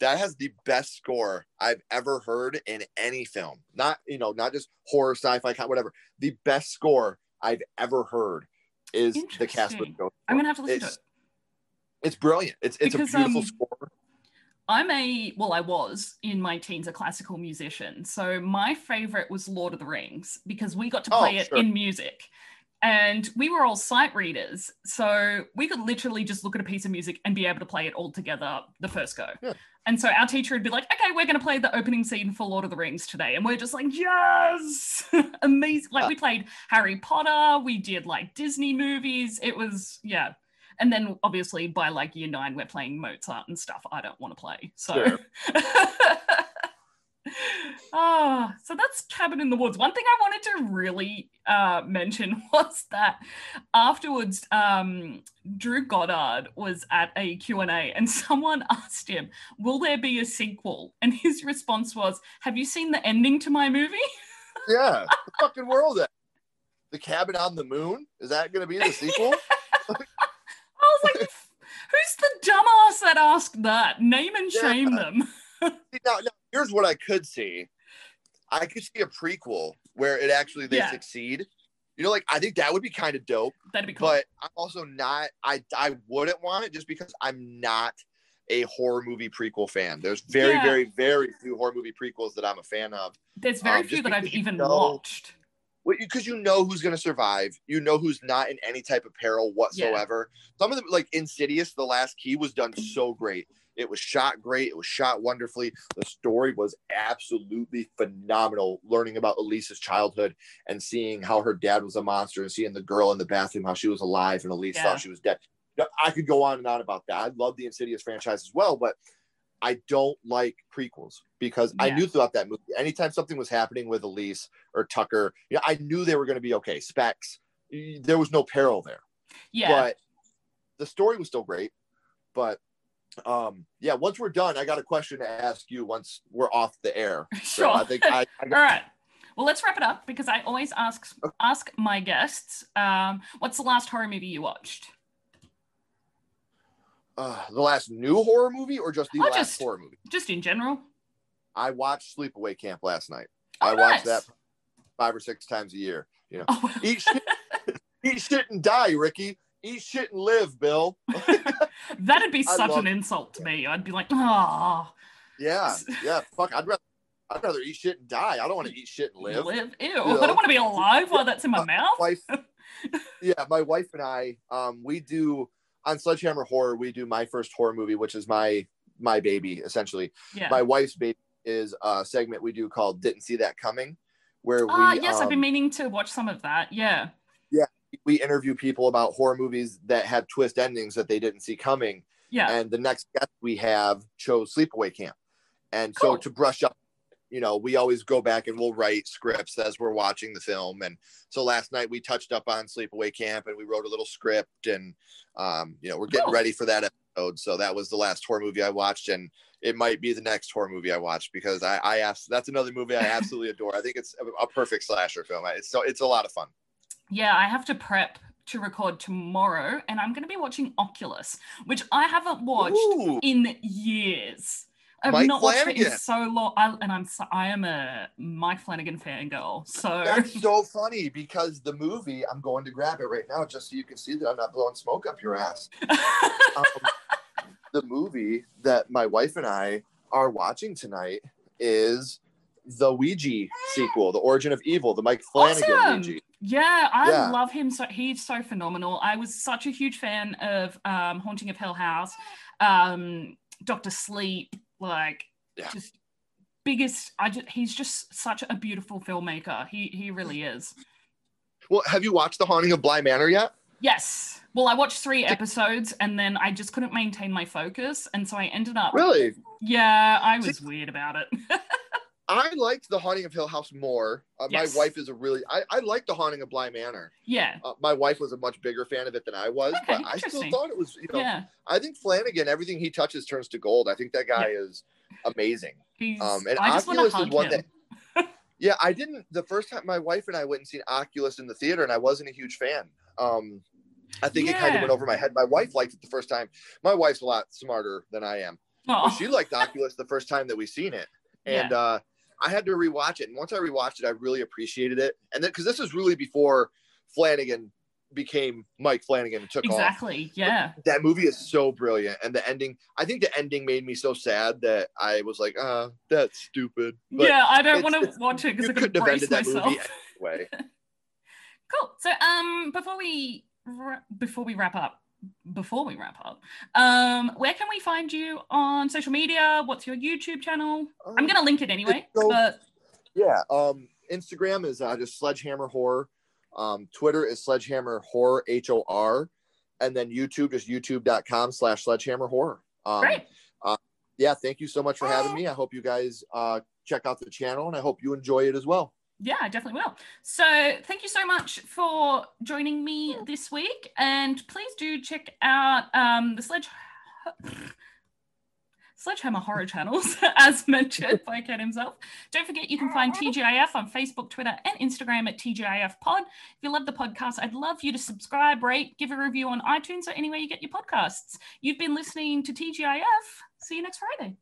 [0.00, 3.60] That has the best score I've ever heard in any film.
[3.74, 5.92] Not you know, not just horror, sci-fi, whatever.
[6.18, 8.46] The best score I've ever heard
[8.92, 10.14] is the Casper Ghost.
[10.28, 10.98] I'm gonna have to listen it's, to it.
[12.08, 12.56] It's brilliant.
[12.60, 13.90] It's it's Because, a beautiful um, score.
[14.68, 18.04] I'm a well, I was in my teens a classical musician.
[18.04, 21.48] So my favorite was Lord of the Rings because we got to Oh, play it
[21.48, 21.58] sure.
[21.58, 22.22] in music.
[22.84, 24.70] And we were all sight readers.
[24.84, 27.66] So we could literally just look at a piece of music and be able to
[27.66, 29.28] play it all together the first go.
[29.40, 29.54] Yeah.
[29.86, 32.32] And so our teacher would be like, okay, we're going to play the opening scene
[32.34, 33.36] for Lord of the Rings today.
[33.36, 35.02] And we're just like, yes,
[35.42, 35.88] amazing.
[35.92, 39.40] Like we played Harry Potter, we did like Disney movies.
[39.42, 40.34] It was, yeah.
[40.78, 44.36] And then obviously by like year nine, we're playing Mozart and stuff I don't want
[44.36, 44.72] to play.
[44.76, 45.18] So, Sure.
[47.92, 49.78] oh, so that's Cabin in the Woods.
[49.78, 53.18] One thing I wanted to really uh, mention was that
[53.72, 55.22] afterwards, um,
[55.56, 60.94] Drew Goddard was at a Q&A and someone asked him, will there be a sequel?
[61.02, 63.96] And his response was, have you seen the ending to my movie?
[64.66, 66.00] Yeah, the fucking world.
[66.90, 69.34] The Cabin on the Moon is that going to be the sequel?
[69.90, 69.92] I
[70.80, 74.00] was like, who's the dumbass that asked that?
[74.00, 74.60] Name and Yeah.
[74.62, 75.28] shame them.
[75.62, 77.66] See, now, now, here's what I could see.
[78.50, 80.90] I could see a prequel where it actually they Yeah.
[80.90, 81.44] succeed.
[81.96, 83.54] You know, like I think that would be kind of dope.
[83.72, 84.08] That'd be cool.
[84.08, 85.30] But I'm also not.
[85.42, 87.94] I I wouldn't want it just because I'm not
[88.50, 90.00] a horror movie prequel fan.
[90.00, 90.62] There's very, Yeah.
[90.64, 93.14] very, very few horror movie prequels that I'm a fan of.
[93.36, 95.34] There's very Um, few that I've even know- watched.
[95.86, 97.58] Because you know who's going to survive.
[97.66, 100.30] You know who's not in any type of peril whatsoever.
[100.58, 103.48] Some of them, like Insidious, The Last Key, was done so great.
[103.76, 104.68] It was shot great.
[104.68, 105.72] It was shot wonderfully.
[105.96, 108.80] The story was absolutely phenomenal.
[108.84, 110.34] Learning about Elise's childhood
[110.68, 113.64] and seeing how her dad was a monster and seeing the girl in the bathroom,
[113.64, 114.84] how she was alive and Elise Yeah.
[114.84, 115.38] thought she was dead.
[116.02, 117.16] I could go on and on about that.
[117.16, 118.94] I love the Insidious franchise as well, but
[119.60, 124.04] I don't like prequels because I knew throughout that movie, anytime something was happening with
[124.04, 126.78] Elise or Tucker, yeah, I knew they were going to be okay.
[126.80, 127.40] Specs,
[128.02, 129.00] there was no peril there,
[129.52, 129.68] Yeah.
[129.68, 129.96] but
[130.78, 131.72] the story was still great.
[132.34, 132.60] But
[133.26, 136.74] um, yeah, once we're done, I got a question to ask you once we're off
[136.82, 137.26] the air.
[137.42, 137.70] So sure.
[137.70, 138.82] I think I, I All right.
[139.36, 143.64] Well, let's wrap it up because I always ask ask my guests, um, what's the
[143.64, 144.86] last horror movie you watched?
[147.16, 149.98] uh, the last new horror movie or just the Oh, last just- horror movie.
[150.10, 150.80] Just in general.
[151.56, 153.28] I watched Sleepaway Camp last night.
[153.60, 154.24] Oh, I watched nice.
[154.24, 154.34] that
[154.98, 156.06] five or six times a year.
[156.30, 157.22] You know, Oh, eat shit,
[158.04, 159.38] eat shit and die, Ricky.
[159.62, 160.98] Eat shit and live, Bill.
[162.00, 163.66] That'd be such an insult to me.
[163.66, 164.92] I'd be like, oh,
[165.38, 166.20] Yeah, yeah.
[166.36, 166.80] Fuck, I'd rather
[167.30, 168.34] I'd rather eat shit and die.
[168.34, 169.44] I don't want to eat shit and live.
[169.44, 169.74] live.
[169.80, 169.94] Ew.
[169.94, 170.20] know?
[170.20, 171.98] I don't want to be alive while that's in my mouth.
[171.98, 172.20] Wife,
[173.22, 175.48] yeah, my wife and I, um, we do
[175.84, 176.76] on Sledgehammer Horror.
[176.76, 178.66] We do my first horror movie, which is my
[178.98, 180.12] my baby, essentially.
[180.34, 180.48] Yeah.
[180.50, 183.96] My wife's baby is a segment we do called "Didn't See That Coming,"
[184.42, 186.72] where Ah, we yes, I've um, been meaning to watch some of that.
[186.72, 187.08] Yeah.
[188.04, 192.02] We interview people about horror movies that have twist endings that they didn't see coming.
[192.30, 192.50] Yeah.
[192.50, 195.14] and the next guest we have chose Sleepaway Camp.
[195.72, 196.18] And so Cool.
[196.18, 196.76] to brush up,
[197.30, 200.82] you know, we always go back and we'll write scripts as we're watching the film.
[200.82, 200.96] And
[201.30, 204.66] so last night we touched up on Sleepaway Camp and we wrote a little script
[204.66, 204.94] and,
[205.36, 206.34] um, you know, we're getting Cool.
[206.34, 206.82] ready for that
[207.16, 207.38] episode.
[207.38, 209.08] So that was the last horror movie I watched.
[209.10, 209.30] And
[209.62, 212.72] it might be the next horror movie I watch because I, I asked, that's another
[212.72, 213.76] movie I absolutely adore.
[213.76, 215.44] I think it's a, a perfect slasher film.
[215.54, 216.48] It's so, it's a lot of fun.
[217.14, 221.38] Yeah, I have to prep to record tomorrow, and I'm going to be watching Oculus,
[221.64, 224.66] which I haven't watched Ooh, in years.
[225.00, 228.08] I've Mike not watched it in so long, I, and I'm so, I am a
[228.18, 229.64] Mike Flanagan fangirl.
[229.68, 233.70] So That's so funny because the movie, I'm going to grab it right now just
[233.70, 235.70] so you can see that I'm not blowing smoke up your ass.
[236.56, 236.64] Um,
[237.72, 241.20] the movie that my wife and I are watching tonight
[241.58, 242.20] is
[242.64, 246.00] the Ouija sequel, The Origin of Evil, the Mike Flanagan Awesome.
[246.00, 246.20] Ouija.
[246.46, 247.30] Yeah, I Yeah.
[247.30, 247.70] love him.
[247.70, 249.00] So he's so phenomenal.
[249.02, 252.12] I was such a huge fan of um, Haunting of Hill House,
[252.60, 255.24] um, Doctor Sleep, like
[255.56, 255.70] Yeah.
[255.70, 255.96] just
[256.64, 257.12] biggest.
[257.18, 259.66] I just he's just such a beautiful filmmaker.
[259.68, 260.74] He he really is.
[261.70, 263.52] Well, have you watched The Haunting of Bly Manor yet?
[263.80, 264.42] Yes.
[264.54, 268.06] Well, I watched three episodes and then I just couldn't maintain my focus.
[268.14, 268.92] And so I ended up.
[268.94, 269.34] Really?
[269.60, 271.28] Yeah, I was weird about it.
[272.28, 274.24] I liked The Haunting of Hill House more.
[274.40, 274.74] Uh, Yes.
[274.74, 277.12] My wife is a really, I, I like The Haunting of Bly Manor.
[277.24, 277.56] yeah.
[277.64, 280.06] Uh, my wife was a much bigger fan of it than I was, Okay, but
[280.06, 281.44] I still thought it was, you know, Yeah.
[281.66, 283.88] I think Flanagan, everything he touches turns to gold.
[283.90, 284.84] I think that guy is
[285.24, 285.74] amazing.
[285.98, 287.64] He's, Um, and I Oculus is one him.
[288.58, 289.26] Yeah, I didn't.
[289.32, 291.92] The first time my wife and I went and seen Oculus in the theater, and
[291.92, 292.88] I wasn't a huge fan.
[293.18, 293.60] Um,
[294.22, 295.32] I think it kind of went over my head.
[295.34, 296.48] My wife liked it the first time.
[296.84, 298.58] My wife's a lot smarter than I am,
[299.18, 301.08] she liked Oculus the first time that we seen it,
[301.46, 301.98] and uh,
[302.42, 303.28] I had to rewatch it.
[303.28, 305.14] And once I rewatched it, I really appreciated it.
[305.32, 306.70] And then because this was really before
[307.14, 307.70] Flanagan
[308.12, 310.30] became Mike Flanagan and took off exactly.
[310.34, 310.72] Yeah.
[310.84, 314.14] that movie is so brilliant and the ending i think the ending made me so
[314.14, 318.44] sad that i was like uh that's stupid but yeah, I don't want to watch
[318.44, 319.64] it because I could couldn't have ended that myself.
[319.64, 319.78] movie
[320.20, 320.48] anyway
[321.72, 321.90] Cool.
[321.98, 323.44] So, um, before we
[324.18, 325.00] before we wrap up,
[325.52, 326.40] before we wrap up,
[326.74, 329.62] um, where can we find you on social media?
[329.64, 330.86] What's your YouTube channel?
[331.06, 332.06] I'm Um, gonna link it anyway.
[332.16, 332.60] so- but
[333.16, 336.08] yeah um instagram is uh, just sledgehammer horror
[336.56, 339.28] um twitter is sledgehammer horror h-o-r
[339.80, 343.22] and then youtube just youtube.com slash sledgehammer horror um great.
[344.18, 347.20] yeah thank you so much for having me i hope you guys uh check out
[347.20, 348.92] the channel and i hope you enjoy it as well
[349.24, 349.96] Yeah, I definitely will.
[350.22, 350.44] So,
[350.84, 356.36] thank you so much for joining me this week, and please do check out um,
[356.36, 356.68] the Sledge
[358.96, 361.94] Sledgehammer Horror channels, as mentioned by Ken himself.
[362.32, 366.24] Don't forget you can find TGIF on Facebook, Twitter, and Instagram at TGIF Pod.
[366.24, 369.62] If you love the podcast, I'd love you to subscribe, rate, give a review on
[369.62, 371.38] iTunes or anywhere you get your podcasts.
[371.62, 373.00] You've been listening to TGIF.
[373.58, 374.36] See you next Friday.